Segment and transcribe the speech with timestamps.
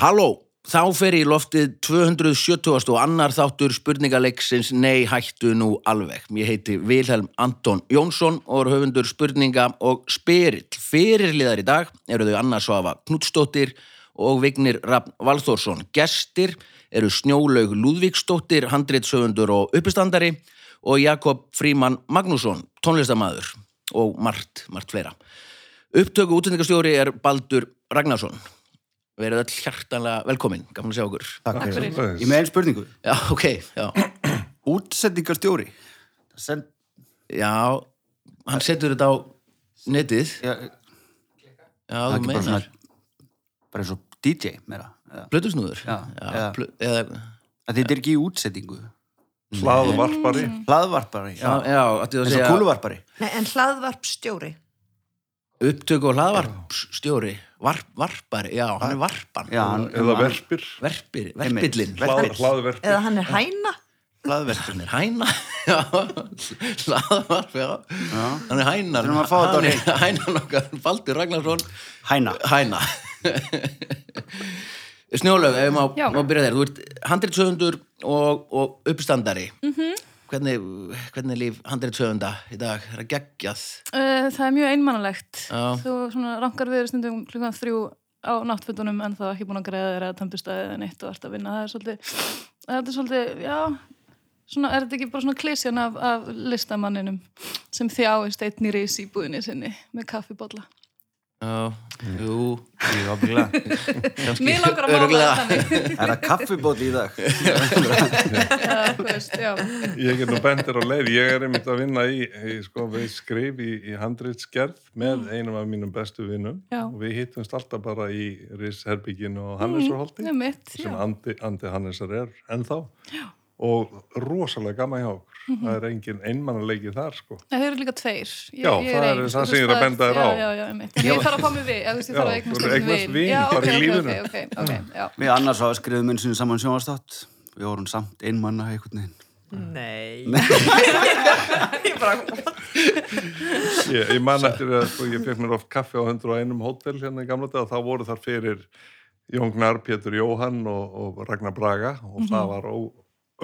[0.00, 2.70] Halló, þá fer í loftið 270.
[2.88, 6.22] og annar þáttur spurningaleiksins Nei hættu nú alveg.
[6.40, 10.64] Ég heiti Vilhelm Anton Jónsson og er höfundur spurninga og spyrill.
[10.72, 13.74] Fyrirliðar í dag eru þau Anna Svafa Knudstóttir
[14.16, 15.82] og Vignir Raffn Valþórsson.
[15.92, 16.54] Gestir
[16.88, 20.30] eru Snjólaug Lúðvíksdóttir, handreitshöfundur og uppistandari
[20.80, 23.52] og Jakob Fríman Magnússon, tónlistamæður
[23.92, 25.12] og margt, margt fleira.
[25.92, 28.40] Upptöku útsendingastjóri er Baldur Ragnarsson.
[29.20, 31.24] Við erum öll hjartanlega velkomin, gaman að sjá okkur.
[31.44, 31.96] Takk fyrir.
[32.22, 32.84] Ég með einn spurningu.
[33.04, 33.44] Já, ok,
[33.76, 33.88] já.
[34.74, 35.66] Útsendingarstjóri.
[36.40, 36.64] Send,
[37.30, 37.52] Já,
[38.50, 39.14] hann setur þetta á
[39.92, 40.30] netið.
[40.44, 40.54] ja,
[41.90, 42.42] Já, er þú meinar.
[42.46, 42.60] svona,
[43.70, 44.88] bara eins og DJ meira.
[45.30, 45.80] Plötusnúður?
[45.84, 47.04] Já, eða- plö, eða,
[47.68, 48.78] að Þetta er ekki í útsendingu.
[49.60, 51.32] hlaðvarpari Hlaðvarpari.
[51.38, 52.98] já, já, Eins og segja kúluvarpari.
[53.20, 54.52] Nei, en hlaðvarpstjóri.
[55.60, 57.34] Upptöku og hlaðvarpstjóri.
[57.60, 59.48] Varp, varpari, já, hann er varpan.
[59.52, 61.90] Já, hann, eða hann- verpir Verpir, verpillin.
[62.00, 63.72] hlað, hlaðverpir Eða hann er hæna.
[64.24, 64.64] Hlaðverpir.
[64.68, 65.26] Hann er hæna,
[66.84, 67.68] hlaðvarp, já.
[68.12, 68.24] Já.
[68.48, 69.04] Hann er hænan.
[69.04, 71.60] Þurfum að fá þetta á Hann er hænan okkar, Baldur Ragnarsson.
[72.08, 72.32] Hæna.
[72.48, 72.80] Hæna
[75.20, 76.76] Snjólaug, ef má byrja þér þú ert
[77.10, 79.72] handreitshöfundur og, og uppstandari Mhm.
[79.76, 79.94] -hmm.
[80.30, 80.56] Hvernig,
[81.14, 85.40] hvernig er líf handreitshöfunda í dag er það geggjað Uh, það er mjög einmannalegt.
[85.82, 87.80] Þú svona rankar við stundum klukkan þrjú
[88.20, 91.24] á náttfötunum en þá ekki búin að greiða þér eða tæmpistæði eða neitt og ert
[91.24, 91.54] að vinna.
[91.56, 92.12] Það er svolítið,
[92.66, 93.58] þetta er svolítið, já,
[94.54, 97.20] svona, er þetta ekki bara svona klísjan af, af listamanninum
[97.72, 100.66] sem þjáist í rís í búðinni sinni með kaffibólla.
[101.40, 101.72] Já,
[102.20, 103.48] jú Ég ábyggilega.
[104.40, 105.64] Mér langar að mála það þannig.
[105.70, 107.18] Það er að kaffibóti í dag.
[108.70, 109.50] Já, þú veist, já.
[110.00, 113.06] ég get nú bendir á leið ég er einmitt að vinna í, í sko, við
[113.12, 118.08] skrif í, í handritsgerð með einum af mínum bestu vinnum og við hittumst alltaf bara
[118.12, 122.82] í Risherbygginu og Hannesarholti Það er mitt, sem andi, andi Hannesar er ennþá
[123.12, 123.26] já.
[123.60, 125.64] Og rosalega gaman hjá okkur Mhm.
[125.66, 128.28] það er engin einmannalegi þar sko Það eru líka tveir.
[128.54, 130.28] Ég, Já, ég það er það sem ég er að benda þér á.
[130.30, 130.92] Já, já, já, einmitt.
[131.00, 133.12] Ég þarf að fá mig við, ég, þarf að Já, eignast þú einn eignast vin.
[133.16, 134.10] vin Já, bara ok, í ok, lífinu.
[134.20, 135.06] ok, ok, ok, já.
[135.24, 137.10] Við annars hafa skrifum minn sinni saman sjónastátt.
[137.56, 139.16] Við vorum samt einmanna einhvern veginn.
[139.50, 140.28] Nei.
[141.88, 142.14] Ég bara,
[143.90, 147.24] Ég, ég man eftir að sko, ég fekk mér oft kaffi á 101 hótel hérna
[147.24, 148.62] í gamla dag og þá voru þar fyrir
[149.34, 152.76] Jón Gnar, Pétur Jóhann og, og Ragnar Braga og það var ó,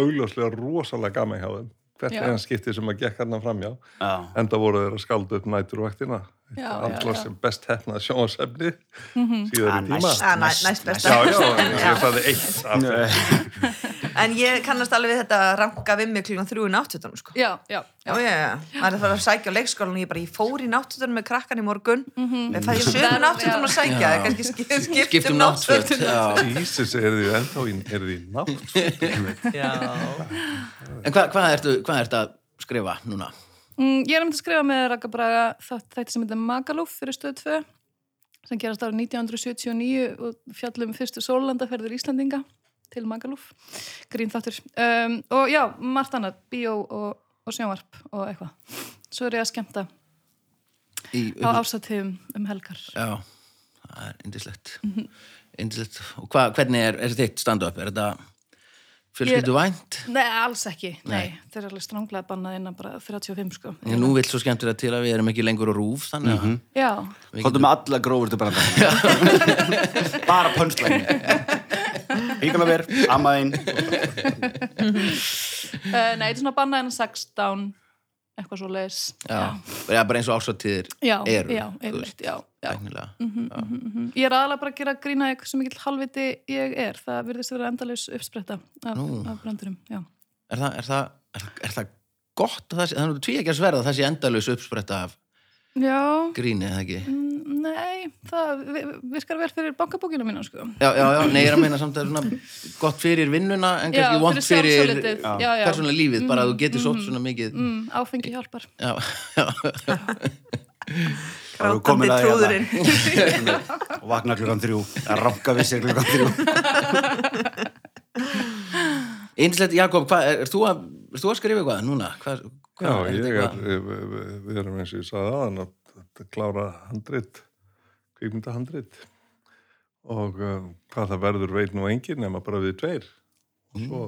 [0.02, 1.68] augljóslega rosalega gaman hjá þeim.
[1.96, 3.70] Hvert einn skipti sem að gekk hann framjá
[4.00, 4.10] Já.
[4.36, 6.18] enda voru þeir að skalda upp næturvaktina.
[6.20, 7.22] Já, já, allar já.
[7.22, 8.70] sem best hefnað sjónasefni
[9.16, 9.40] Mhm.
[9.50, 10.20] síðar Ah, í tíma næst.
[10.22, 10.30] þeim.
[14.16, 17.32] En ég kannast alveg við þetta að ranka við mig klukkan þrjú í náttúrtunum, sko.
[17.36, 18.52] Já, já, Já, já, já.
[18.72, 21.16] Það er að fara að sækja á leikskólan og ég bara, ég fór í náttúrtunum
[21.18, 22.04] með krakkan í morgun.
[22.16, 25.40] Við fæði sömu náttúrtunum að sækja, það er kannski sk- skipt skiptum um
[26.00, 26.22] já.
[26.56, 28.48] Jesus, er þið ennþá í, er þið í nátt
[29.52, 29.70] Já.
[31.04, 32.28] En hvað, hvað, ertu, hvað ertu að
[32.64, 33.28] skrifa núna?
[33.76, 37.41] Mm, ég er um að skrifa með Raka Braga þetta sem heitir Magaluf fyrir stöð
[37.42, 37.59] 2
[38.47, 42.41] sem gerast árið 1979 og fjallum fyrstu sólandaferður Íslandinga
[42.94, 43.50] til Magaluf.
[44.12, 44.60] Grín þáttur.
[44.78, 48.78] Um, og já, margt annað, bíó og, og sjónvarp og eitthvað.
[49.10, 49.87] Svo er ég að skemmta
[51.14, 52.78] Í, á ásatíðum um helgar.
[52.94, 53.19] Já,
[53.82, 54.72] það er indislegt
[55.62, 57.78] Indislegt Og hva, hvernig er, er þitt stand-up?
[57.78, 58.08] Er þetta
[59.16, 59.99] fjölskyldu vænt?
[60.12, 61.38] Nei, alls ekki, nei, Nei.
[61.53, 64.93] þeir eru alveg stránglega bannað innan bara 35 sko En nú vill svo skemmtilega til
[64.93, 66.44] að við erum ekki lengur á rúf þannig að
[66.77, 66.91] Já,
[67.32, 68.60] við Kóttum með alla grófur til branda.
[70.28, 71.03] Bara pönslægin.
[72.43, 73.53] Híkala ver, ammaðinn.
[74.76, 77.66] uh, nei, þetta er svona bannað innan 16
[78.36, 79.41] eitthvað svo leis Já,
[79.88, 82.70] já bara eins og ásvartíðir já, eru já, einmitt, veist, já, já.
[82.70, 83.08] tæknilega.
[83.19, 84.08] Mhm.
[84.14, 87.00] Ég er aðalega bara að gera grína eitthvað sem mikill halviti ég er.
[87.06, 89.78] Það virðist að vera endalaus uppspretta af, af brandurum.
[89.91, 90.02] Já.
[90.52, 90.91] Er, er,
[91.36, 91.94] er, er það
[92.36, 95.16] gott að það að tví ekki að sverða sé endalaus uppspretta af
[95.76, 96.98] Já, gríni, eða ekki?
[97.04, 100.64] mm, nei, það vi- virkar vel fyrir bankabókinu mínu, sko.
[100.81, 103.28] Já, já, já, nei, ég er að meina samt að það er svona gott fyrir
[103.34, 105.67] vinnuna en Já, kannski vont fyrir, já.
[105.67, 108.64] persónulega lífið, bara að þú getur sótt svona mikið Mm, áfengi hjálpar.
[108.81, 108.96] Já,
[109.37, 109.44] já,
[111.56, 112.67] Það eru komin Grátandi að trúðurinn.
[113.17, 113.55] hérna.
[114.02, 114.81] Og vakna klukkan þrjú.
[115.06, 116.26] Það ranka við sér klukkan þrjú.
[119.37, 122.11] Einslegt, Jakob, hvað, er, er, þú að, er þú að skrifa eitthvað núna?
[122.23, 122.44] Hvað,
[122.76, 123.84] Já, ég þetta er,
[124.44, 127.43] við, erum eins og ég sagði aðan að, að klára handrit,
[128.19, 128.99] kvikmyndahandrit
[130.12, 133.06] og uh, hvað það verður veit nú engin nema bara við tveir.
[133.75, 134.02] Og svo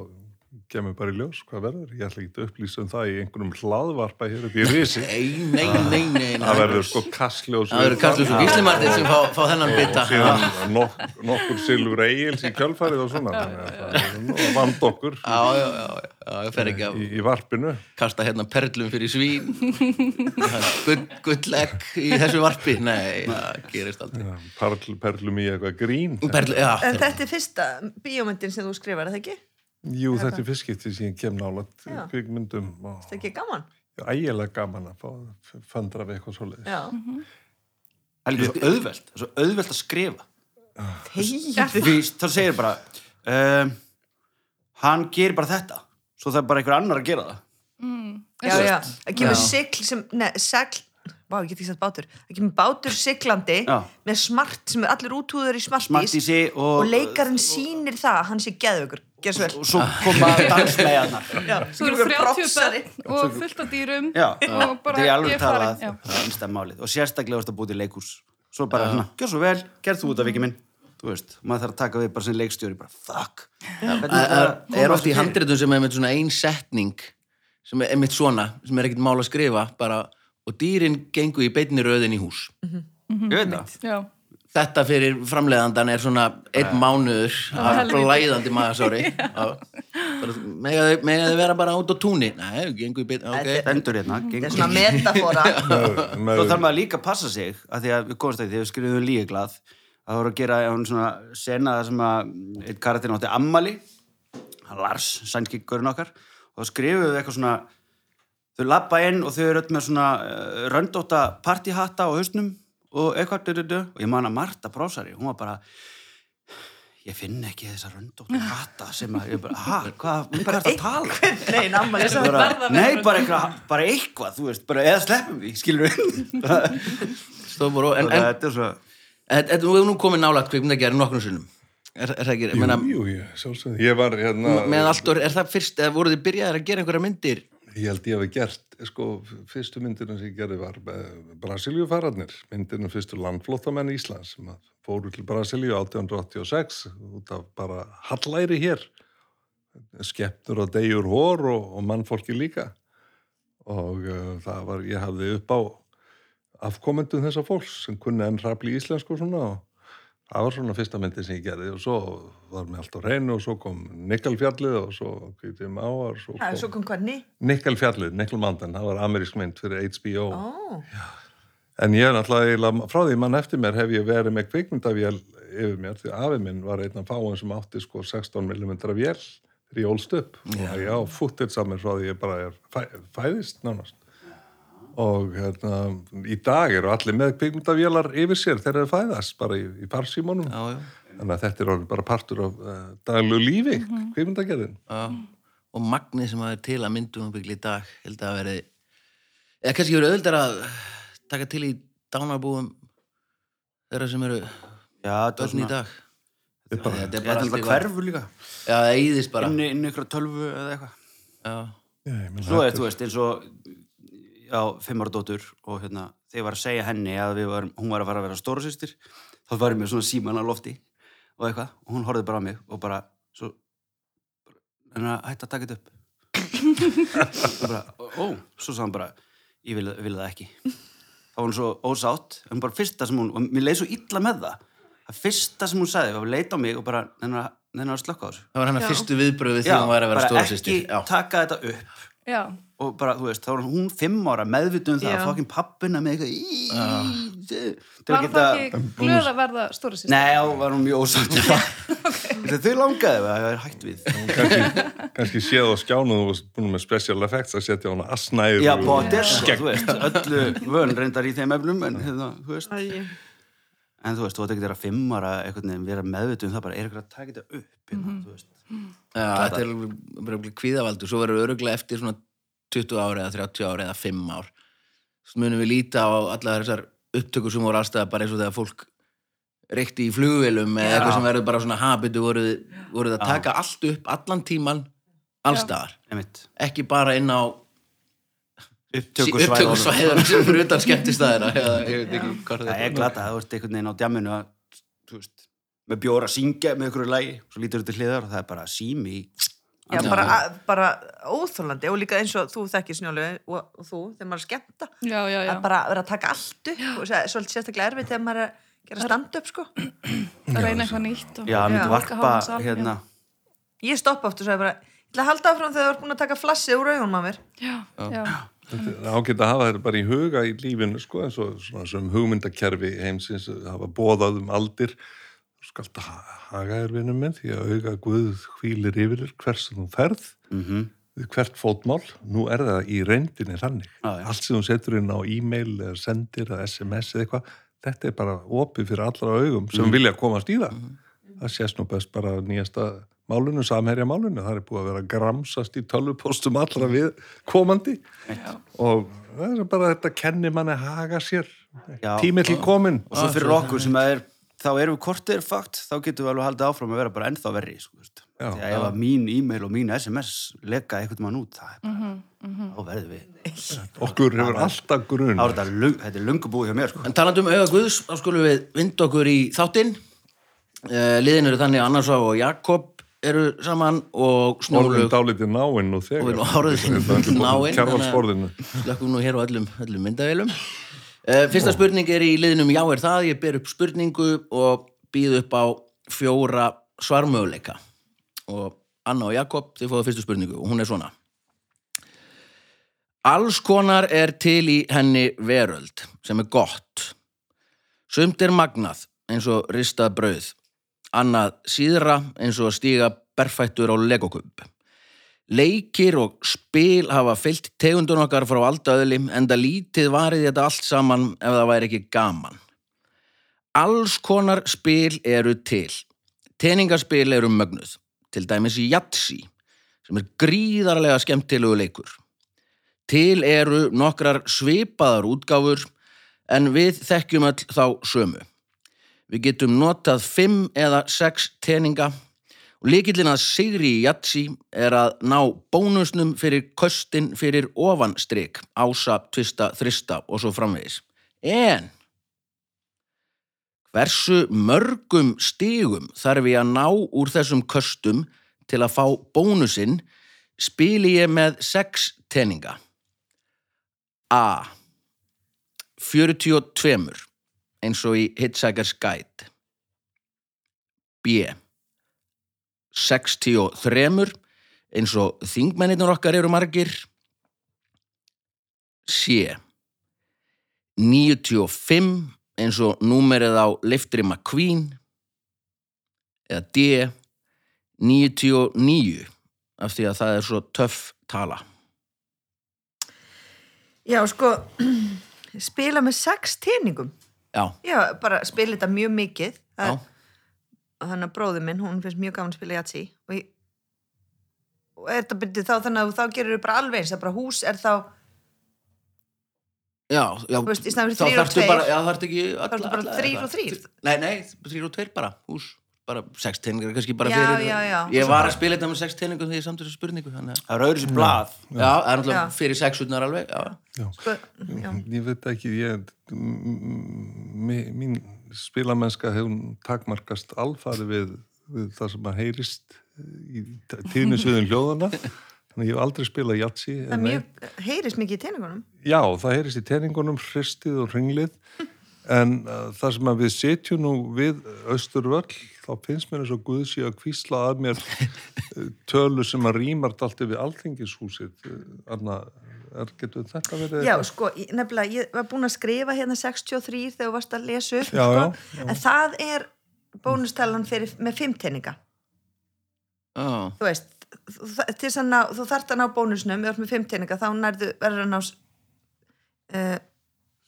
[0.72, 1.92] kemur bara í ljós hvað verður.
[1.98, 5.02] Ég ætla ekki að upplýsa um það í einhverjum hlaðvarpa hér upp í risi.
[5.04, 5.22] Nei,
[5.54, 6.38] nei, nei, nei.
[6.42, 7.70] Það verður sko kastljós.
[7.72, 10.04] Það verður Kastljós og Gísli Martin sem fá, fá þennan bita.
[10.04, 11.00] Og síðan nok
[11.30, 13.42] nokkur Silfur Egils í kjölfarið og svona.
[14.28, 15.88] Nú vand okkur Já, já, já,
[16.28, 17.74] já, ég fer ekki að í, í varpinu.
[17.98, 19.52] kasta hérna perlum fyrir svín.
[20.86, 22.76] Gull, gullegg í þessu varpi.
[22.84, 24.24] Nei, það gerist aldrei.
[24.28, 26.16] Já, Perl, perlum í eitthvað grín.
[26.22, 27.68] Perl, já, En þetta er fyrsta
[28.04, 29.36] bíómyndin sem þú skrifar, er það ekki?
[29.86, 31.70] Jú, þetta er fyrstskipti sem ég kem nálat
[32.10, 33.62] kvikmyndum og Er ekki gaman?
[33.98, 35.08] ægilega gaman að fá
[35.72, 36.66] föndra við eitthvað svoleiðis.
[36.70, 36.82] Já.
[38.24, 40.26] Það er líka svo auðvelt, það er svo auðvelt að skrifa.
[41.08, 41.66] Þegiðu.
[41.74, 42.72] Því það segir bara,
[43.34, 43.72] um,
[44.84, 45.80] hann gerir bara þetta,
[46.18, 47.44] svo það er bara einhver annar að gera það.
[48.42, 48.76] Já, já.
[49.06, 49.42] Það kemur Já.
[49.48, 50.82] sigl sem, neð, segl,
[51.28, 52.06] vá, ég get ekki sagt bátur.
[52.28, 53.76] Það kemur bátur siglandi Já.
[54.08, 56.84] með smart sem er allir útúður í smartís Smartísi og...
[56.84, 59.02] og leikarinn sýnir það að hann sé geðvökur.
[59.18, 59.50] Svo vel.
[59.58, 61.26] Og svo koma danslegarnar.
[61.74, 62.84] Svo eru kemur 30 propsari.
[63.02, 64.28] börn og fullt af dýrum Já,
[64.68, 65.42] og bara er ég Já.
[65.42, 66.80] það er einstæð málið.
[66.80, 68.14] Og sérstaklega varst að búið í leikús.
[68.54, 70.56] Svo bara, hérna, gjör svo vel, gerð þú út af vikið minn.
[70.98, 73.44] Þú veist, maður þarf að taka við bara sem leikstjóri, bara, fuck.
[73.78, 77.04] Það er, oft í handritum sem er með svona ein setning
[77.68, 80.00] sem er einmitt svona, sem er ekkert mál að skrifa bara,
[80.48, 82.46] og dýrin gengu í beinni röðin í hús.
[82.64, 83.74] Ég veit það.
[83.84, 83.98] Já.
[84.58, 86.22] þetta fyrir framleiðandan er svona
[86.56, 89.02] einn mánuður af blæðandi magasári
[90.64, 93.50] mega þau vera bara út á túnni nei, þau gengu í beinni, ok.
[93.62, 94.54] Stendur hérna, Þetta er gengur.
[94.56, 95.44] svona metafora.
[96.38, 98.64] Svo þarf maður líka að passa sig, að því að við komast að því, þegar
[98.64, 99.58] við skrifum líkaglað,
[100.08, 100.58] að það voru að gera
[100.90, 101.08] svona
[101.44, 102.32] sena sem að
[102.64, 103.74] einn karakterin átti ammali,
[104.78, 106.10] Lars, sænski görun okkar,
[106.56, 107.54] og þá skrifum við eitthvað svona,
[108.58, 112.56] þau labba inn og þau eru öll með svona uh, röndóta partíhatta á hausnum
[112.98, 115.54] og eitthvað, du, du, du, og ég man að Marta Brásari, hún var bara,
[117.06, 120.66] ég finn ekki þessa röndóta hatta sem að, ég bara, ha, hvað, um hvað er
[120.66, 121.34] þetta að tala?
[121.52, 125.04] Nei, namma, ég bara, að vera nei, bara eitthvað, bara eitthvað, þú veist, bara eða
[125.04, 126.32] sleppum því, skilur við.
[127.52, 128.72] Stóðbúr, en, en, þetta er svo,
[129.28, 131.46] þú hefur nú komið nálægt kvikmyndagerð nokkrum sinnum
[131.98, 133.78] er, er það ekki, Jú, menna, jú, jú, sjálfsögðu.
[133.82, 134.56] Ég var hérna...
[134.70, 137.42] með allt og er það fyrst, eða voruð þið byrjaðir að gera einhverja myndir
[137.78, 139.04] Ég held ég hafi gert, sko,
[139.46, 140.78] fyrstu myndina sem ég gerði var
[141.42, 146.80] Brasilíufararnir, myndina fyrstu landflóttamenn Íslands sem að fóru til Brasilíu 1886
[147.20, 148.82] út af bara hallæri hér,
[150.02, 152.72] skeppnur og degjur hór og, og mannfólki líka.
[153.68, 155.60] Og uh, það var, ég hafði upp á
[156.68, 159.58] afkomendum þessa fólks sem kunni enn rafli íslensku og svona og
[160.28, 161.96] það var svona fyrsta myndi sem ég gerði og svo
[162.52, 166.50] var mér allt á reynu og svo kom Nikkelfjallið og svo kvítið máar svo Það
[166.50, 167.16] er svo kom hvað ný.
[167.52, 170.28] Nikkelfjallið, Nikkelmandan, það var amerísk mynd fyrir HBO.
[170.34, 170.76] Ó,
[171.78, 175.76] En ég er náttúrulega, frá því mann eftir mér hef ég verið með kvikmyndavél yfir
[175.78, 179.20] mér, því afi minn var einn af fáin sem átti sko 16 mm vél
[179.70, 180.40] þegar ég ólst upp.
[180.48, 182.80] Og ég á af mér frá því ég bara er fæ,
[183.14, 183.94] fæðist nánast.
[184.98, 185.72] Og hérna,
[186.26, 190.62] í dag eru allir með kvikmyndavélar yfir sér þegar þeir fæðast, bara í, í já,
[191.18, 192.74] Þannig að þetta er bara partur af uh,
[193.06, 194.74] daglegu lífi, mm kvikmyndagerðin.
[194.90, 195.04] já.
[195.74, 198.60] og magnið sem það er til að myndum byggli í dag held að verið
[199.62, 200.60] eða kannski verið auðvitað að
[201.28, 201.72] taka til í
[202.14, 202.70] dánarbúum
[203.92, 205.90] þeirra sem eru er ölln í dag.
[206.68, 208.22] Þetta er bara- þetta ég er bara að allt í hverfu líka,
[208.66, 209.46] já, það eyðist bara.
[209.52, 210.94] Inn, í- inn í ykkur tölvu eða eitthvað.
[211.44, 211.54] já,
[212.08, 213.44] Já, ég meina, Svo er, þetta þú veist, eins og,
[214.48, 217.72] já, fimm ára dóttur og hérna, þegar ég var að segja henni að við varum,
[217.78, 218.94] hún var að fara að vera stórasýstir,
[219.48, 220.74] þá var ég með svona síman á lofti
[221.38, 223.00] og eitthvað, og hún horfði bara á mig og bara,
[223.36, 223.52] svo,
[224.96, 225.94] en að hætta að taka þetta upp.
[227.48, 227.82] og bara,
[228.18, 228.24] ó,
[228.58, 229.10] svo sagði hann bara,
[229.68, 230.48] ég vil, vil það ekki.
[230.64, 234.24] Þá var hún svo ósátt, en bara fyrsta sem hún, og mér leið svo illa
[234.24, 234.66] með það,
[235.08, 238.28] það fyrsta sem hún sagði, var að leita á mig og bara, nennar að slökka
[238.28, 238.44] á þessu.
[238.52, 240.76] það var hennar fyrstu viðbröðu því hún væri að vera bara stóra ekki
[241.08, 242.42] taka þetta upp Já.
[242.78, 245.18] og bara, þú veist, þá var hún fimm ára meðvitið um það Já.
[245.18, 246.98] að fokkin pappina með eitthvað
[247.48, 250.12] til að Var geta það ekki glöð að verða stóra sýstir?
[250.12, 251.34] Nei, þá var hún mjög ósátt.
[252.48, 254.04] Þegar þau langaði að það er hægt við
[254.36, 254.84] kannski,
[255.18, 258.72] kannski séð á skjánu þú varst búin með special effects að setja hana asnæður Já,
[258.76, 260.44] og- bóttir, þú veist, öllu
[260.76, 263.02] vön reyndar í þeim eflum en, hérna, þú veist, æ,
[264.04, 266.64] en þú veist, þú veit ekki þeirra fimm ára einhvern veginn vera meðvitið um það
[266.66, 268.50] bara, er eitthvað að taka þetta upp hérna, þú veist.
[269.16, 269.72] Já, þetta er
[270.28, 272.14] bara kvíðavaldur, svo verður öruglega eftir svona
[272.74, 274.52] 20 ári eða 30 ári eða 5 ár.
[275.28, 276.84] Svo munum við líta á allar þessar
[277.18, 278.86] upptökur sem voru allstað bara eins og þegar fólk
[279.78, 282.50] reykti í flugvélum eða eitthvað sem verður bara svona habitu voruð,
[282.92, 284.84] voruð að taka allt upp allan tíman
[285.48, 285.96] allstaðar,
[286.68, 287.52] ekki bara inn á
[288.96, 293.54] upptökusvæðunum sem fyrir utan skemmtistæðina eða ég veit ekki hvað Það er glata, það vart
[293.58, 294.48] einhvern veginn á djamminu að,
[295.10, 295.46] þú veist,
[295.88, 298.66] með bjóra að syngja með einhverju lagi, svo lítur þetta hliðar og það er bara
[298.72, 299.20] sími
[299.88, 300.24] Já, bara,
[300.68, 300.86] bara
[301.32, 304.42] óþólandi og líka eins og þú þekkir snjólu og, og þú, þegar maður er að
[304.44, 305.52] skemmta Já, já, já.
[305.54, 308.66] að bara vera að taka allt upp og svolítið sérstaklega erfið þegar maður er að
[308.88, 309.64] gera stand-up sko.
[309.76, 311.40] að reyna eitthvað nýtt.
[311.42, 311.48] Og...
[311.48, 312.94] Já, það myndi varpa hérna.
[313.84, 316.14] Ég stoppa oft og sagði bara ég ætla að halda áfram þegar þú ert búin
[316.14, 317.40] að taka flassið úr augunum á mér.
[317.62, 317.74] Já,
[318.12, 318.22] já.
[318.72, 322.10] Er ágætt að hafa þetta bara í huga í lífinu sko, eins og svona sem
[322.12, 324.92] hugmyndakerfi heimsins hafa bóðað um aldir
[325.64, 329.78] skalt að ha- haga þér vinnum minn því að auga Guð hvílir yfir hvers sem
[329.80, 330.84] þú ferð Mhm.
[331.18, 334.26] við hvert fótmál, nú er það í reyndinni þannig, Já, já.
[334.28, 337.44] allt sem þú setur inn á e-mail eða sendir eða sms eða eitthvað,
[337.82, 339.92] þetta er bara opið fyrir allra augum sem Mhm.
[339.92, 340.74] vilja komast í það
[341.40, 345.76] það sést nú best bara nýjasta málunu, samherja málunu, það er búið að vera gramsast
[345.78, 347.10] í tölvupóstum allra við
[347.48, 347.98] komandi
[348.78, 349.06] og
[349.36, 351.48] það er bara þetta kenni manni haga sér
[352.02, 352.16] Já.
[352.22, 354.24] tími til komin og svo fyrir okkur sem er
[354.58, 357.52] þá erum við kortir fakt, þá getum við alveg haldið áfram að vera bara ennþá
[357.54, 358.24] verri sko, veist.
[358.38, 358.48] Já.
[358.54, 360.32] því að ef að mín e-mail og mín sms
[360.62, 362.10] leka einhvern mann út það er bara,
[362.74, 363.38] þá verðum við
[364.06, 367.02] okkur hefur alltaf grun þá er þetta, er lungu búið hjá mér sko.
[367.06, 369.96] En talandi um auga Guðs, þá skulum við vinda okkur í þáttinn.
[370.86, 376.04] Uh, liðin eru þannig Annarsá og Jakob eru saman og orðin snúlug dálítið náinn og
[376.06, 377.00] þegar orðin
[377.34, 377.74] náinn.
[377.74, 378.50] kjárvalsborðinu
[378.84, 380.52] Slökkum nú hér á öllum, öllum myndavélum.
[381.28, 385.40] Uh, fyrsta spurning er í liðinum Já er það, ég ber upp spurningu og býð
[385.42, 385.64] upp á
[386.08, 386.68] fjóra
[387.02, 387.74] svarmöguleika.
[388.48, 391.10] Og Anna og Jakob, þið fóðu fyrstu spurningu og hún er svona.
[393.28, 397.10] Alls konar er til í henni veröld sem er gott.
[398.08, 400.52] Sumt er magnað eins og ristað brauð.
[401.16, 404.64] Annað síðra eins og að stíga berfættur á legokub.
[405.48, 410.84] Leikir og spil hafa fyllt tegundun okkar frá aldaöðli en það lítið varið þetta allt
[410.84, 412.58] saman ef það væri ekki gaman.
[413.78, 415.88] Alls konar spil eru til.
[416.58, 417.94] Teningaspil eru mögnuð,
[418.34, 419.38] til dæmis í Jatsi,
[420.04, 422.10] sem er gríðarlega skemmtilegu leikur.
[423.08, 425.86] Til eru nokkrar svipaðar útgáfur
[426.52, 428.42] en við þekkjum öll þá sömu.
[429.28, 432.08] Við getum notað fimm eða sex teninga
[432.78, 435.38] og líkillin að sigri í Jatsi er að ná
[435.74, 441.02] bónusnum fyrir köstin fyrir ofanstrik, ása, tvista, þrista og svo framvegis.
[441.42, 441.90] En
[443.92, 448.24] hversu mörgum stigum þarf ég að ná úr þessum köstum
[448.68, 449.04] til að fá
[449.34, 449.98] bónusinn
[450.60, 452.78] spili ég með sex teninga.
[454.32, 454.68] A.
[455.98, 457.27] 42
[457.84, 459.48] eins og í Hitchhiker's Guide.
[461.22, 461.44] B.
[462.94, 464.34] 63
[464.96, 466.90] eins og þingmennir okkar eru margir.
[469.08, 469.54] C.
[470.98, 472.10] 95
[472.58, 474.90] eins og númerið á Liftri McQueen.
[476.48, 477.08] Eða D.
[477.98, 479.26] 99
[479.78, 481.58] af því að það er svo töff tala.
[484.08, 484.54] já sko
[485.68, 487.10] spila með sex teiningum
[487.86, 489.58] Já, bara spila þetta mjög mikið.
[490.98, 493.44] Og þannig að bróði minn, hún finnst mjög gaman að spila jatsi og, ég,
[494.98, 497.12] og er þetta byrjuð þá þannig að þá gerir þú bara alveg eins.
[497.12, 497.92] Það er bara hús er þá,
[500.10, 500.58] já, já.
[500.66, 500.88] Veist,
[502.58, 503.76] Þá er þetta bara þrýr og þrýr
[504.08, 504.34] Nei, nei,
[504.66, 505.68] þrýr og tveir bara, hús
[506.08, 507.98] bara sex teiningar kannski bara Já, fyrir já, já.
[508.16, 510.62] Ég var að spila þetta með sex teiningum þegar ég samt þessu spurningu þannig að
[510.64, 513.52] það er öðru sér blað Já, það er náttúrulega fyrir sexutnar alveg
[513.98, 514.36] Já, sko,
[514.78, 514.88] já.
[515.16, 516.14] ég veit ekki ég,
[517.68, 518.16] mín,
[518.56, 521.36] spilamennska hefur takmarkast alfari við,
[521.74, 522.98] við það sem að heyrist
[523.50, 523.64] í
[524.14, 528.42] tíðnisviðin hljóðana þannig að ég hef aldrei spilað jatsi það er mjög, heyrist mikið í
[528.44, 531.52] teiningunum Já, það heyrist í teiningunum, hristið og ringlið
[532.28, 535.48] en uh, það sem að við setjum nú við Östurvöll
[535.84, 539.80] þá finnst mér eins og Guð sé að kvísla að mér uh, tölu sem að
[539.80, 541.54] rýmart allt yfir alþingishúsið.
[542.12, 542.42] Anna,
[542.96, 547.02] er, getur þetta verið já, sko, ég, nefnilega, ég var búin að skrifa hérna 63
[547.14, 548.84] þegar þú varst að lesa upp Já, sko, já, já.
[548.84, 549.66] en það er
[550.24, 551.94] bónustalan fyrir, með fimm teininga
[553.38, 554.14] já, þú veist,
[555.28, 558.32] ná, þú þarft að ná bónusnum, við erum með fimm teininga þá nærðu, verður að
[558.32, 559.98] ná uh,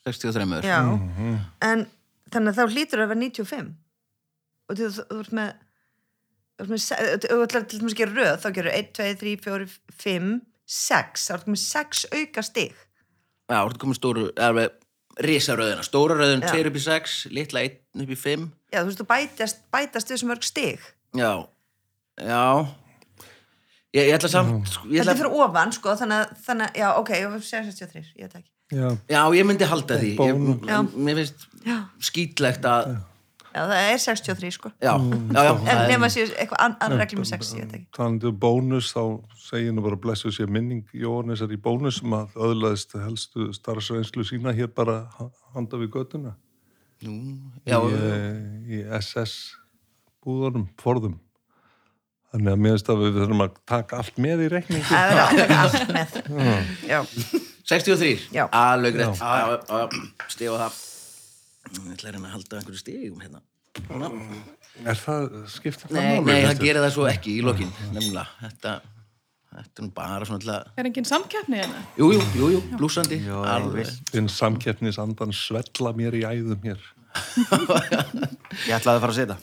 [0.05, 1.39] 63 já, Mhm.
[1.61, 1.87] en
[2.31, 3.73] þannig að þá hlýtur að vera 95
[4.69, 5.51] og þú, þú, þú ert með
[6.57, 9.15] þú ert með, se- ef þú ætlar til að gera röð þá gerur 1, 2,
[9.21, 12.73] 3, 4, 5 6, þá ertu með 6 auka stig.
[13.51, 14.69] Já, þú ert komið stóru, alveg
[15.19, 16.51] risaröðina, stóra röðin Já.
[16.53, 20.07] 2 upp í 6, litla 1 upp í 5 já, þú veist, þú bætast, bætast
[20.13, 20.79] við sem mörg stig.
[21.13, 21.45] Já,
[22.17, 22.65] já.
[23.93, 26.75] Ég, ég ætla samt ég þetta ætla, er fyrir ofan, sko, þannig að, þannig að
[26.79, 30.11] já, ok, ég var 63, ég veit ekki Já, Já, ég myndi halda því.
[30.15, 30.91] Ég.
[30.95, 31.47] Mér finnst
[32.07, 32.93] skýtlegt að
[33.51, 34.69] Já, það er 63 sko.
[34.79, 35.49] Já, já, já.
[35.67, 37.87] En er- nema sér eitthvað an- annar reglum með 60, ég veit ekki.
[37.97, 39.01] Talandi um bónus, þá
[39.35, 44.53] segir nú bara blessu sér minning Jóhannesar í bónus sem að öðlaðist helstu starfsreynslu sína
[44.55, 46.31] hér bara ha- handa við göttuna
[47.03, 47.17] Nú,
[47.67, 49.57] já, í, eh, í SS
[50.23, 51.19] búðunum, forðum.
[52.31, 54.83] Þannig að mér finnst að við þurfum að taka allt með í reikningu.
[54.87, 56.11] Það er að taka allt með.
[56.87, 56.99] Já,
[57.71, 58.45] 63 Já.
[58.61, 59.83] Alveg Já, já, já,
[60.35, 60.79] stig á það
[61.71, 63.41] Ég ætla að reyna að halda einhverju stigum hérna
[63.81, 64.09] Svona.
[64.83, 66.63] Er það skiptir það Nei, nei, það þér?
[66.65, 68.73] gerir það svo ekki í lokin Nefnilega, þetta
[69.51, 71.81] Þetta er nú bara svona til að Er engin samkeppni hérna?
[71.99, 73.89] Jú, jú, jú, jú, blúsandi Jó, Alveg.
[74.13, 76.79] Þinn samkeppnisandan svella mér í æðum hér.
[78.67, 79.37] Ég ætlaði að fara að setja.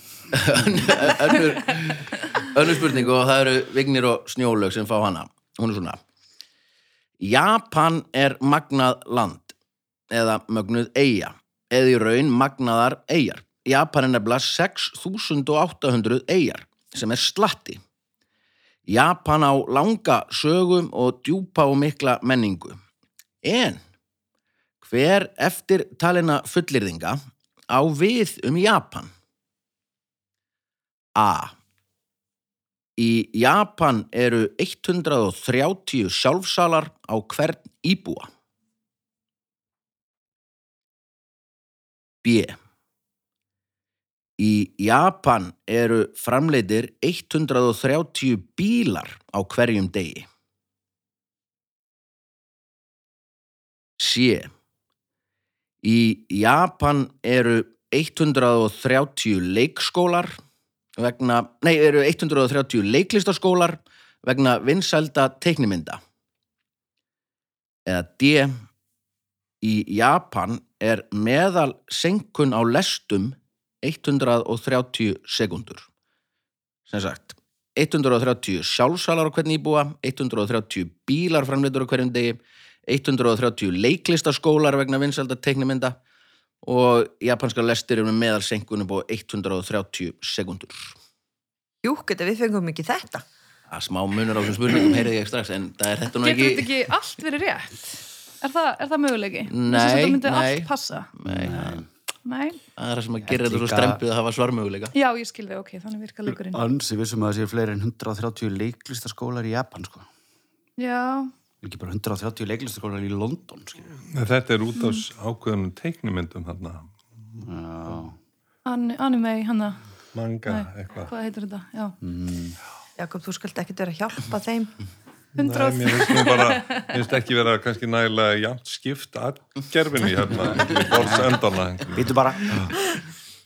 [1.26, 1.52] önnur,
[2.62, 5.26] önnur spurning og það eru Vignir og Snjólaug sem fá hana
[5.60, 5.94] hún er svona
[7.18, 9.54] Japan er magnað land
[10.10, 11.34] eða mögnuð eiga
[11.70, 16.64] eða í raun magnaðar eigar Japan er nefnilega 6800 eigar
[16.96, 17.76] sem er slatti.
[18.88, 22.72] Japan á langa sögum og djúpa og mikla menningu.
[23.44, 23.76] En
[24.88, 27.18] hver eftir talina fullirðinga
[27.68, 29.10] á við um Japan?
[31.12, 31.57] A.
[32.98, 38.26] Í Japan eru 130 sjálfsalar á hvern íbúa.
[42.26, 42.42] B.
[44.38, 50.26] Í Japan eru framleitir 130 bílar á hverjum degi.
[53.98, 54.42] C.
[55.86, 57.62] Í Japan eru
[57.94, 60.30] 130 leikskólar
[60.98, 63.78] vegna, nei, eru 130 leiklistaskólar
[64.26, 66.00] vegna vinsælda teiknimynda.
[67.88, 68.32] Eða D.
[69.64, 73.32] Í Japan er meðal senkun á lestum
[73.82, 75.80] 130 sekundur.
[76.86, 77.34] Sem sagt,
[77.78, 82.36] 130 sjálfsalar á hvern íbúa, 130 bílar framleitur á hverjum degi,
[82.88, 85.96] 130 leiklistaskólar vegna vinsælda teiknimynda
[86.66, 90.72] og japanska lestir eru með meðal senkun upp á 130 sekundur.
[91.86, 93.22] júk, þetta við fengum ekki þetta
[93.68, 96.40] að smá munur á þessum spurningum heyrði ég strax en það er þetta nú Getur
[96.40, 97.86] ekki þetta ekki allt verið rétt?
[98.38, 99.42] Er það, er það möguleiki?
[99.52, 100.38] Nei, Þetta myndi nei.
[100.40, 101.00] allt passa?
[101.26, 101.78] Nei, það
[102.28, 102.48] Nei.
[102.76, 105.56] það er það sem að gera þetta svo strempið að hafa svarmöguleika Já, ég skilði,
[105.62, 106.56] ok, þannig virka leikurinn.
[106.60, 110.02] Ansi vissum að það séu fleiri en 130 leiklistaskólar í Japan, sko.
[110.80, 110.98] Já,
[111.66, 113.64] Ekki bara 130 leiklistaskólar í London.
[114.14, 116.74] Nei, Þetta er út af ákveðunum teiknimyndum þarna,
[117.48, 117.98] Já.
[118.70, 119.72] an, anime, hanna,
[120.14, 120.82] manga, Nei.
[120.84, 121.08] eitthvað.
[121.10, 121.60] hvað heitir þetta?
[121.74, 121.88] Já.
[122.98, 124.68] Jakob, þú skalt ekki vera að hjálpa þeim
[125.38, 130.14] Nei, 100 mér finnst bara, mér finnst ekki vera kannski nægilega jafnt skipt að gerfinni
[130.16, 131.66] hérna, í borðsendana.
[131.98, 132.32] Býtu bara.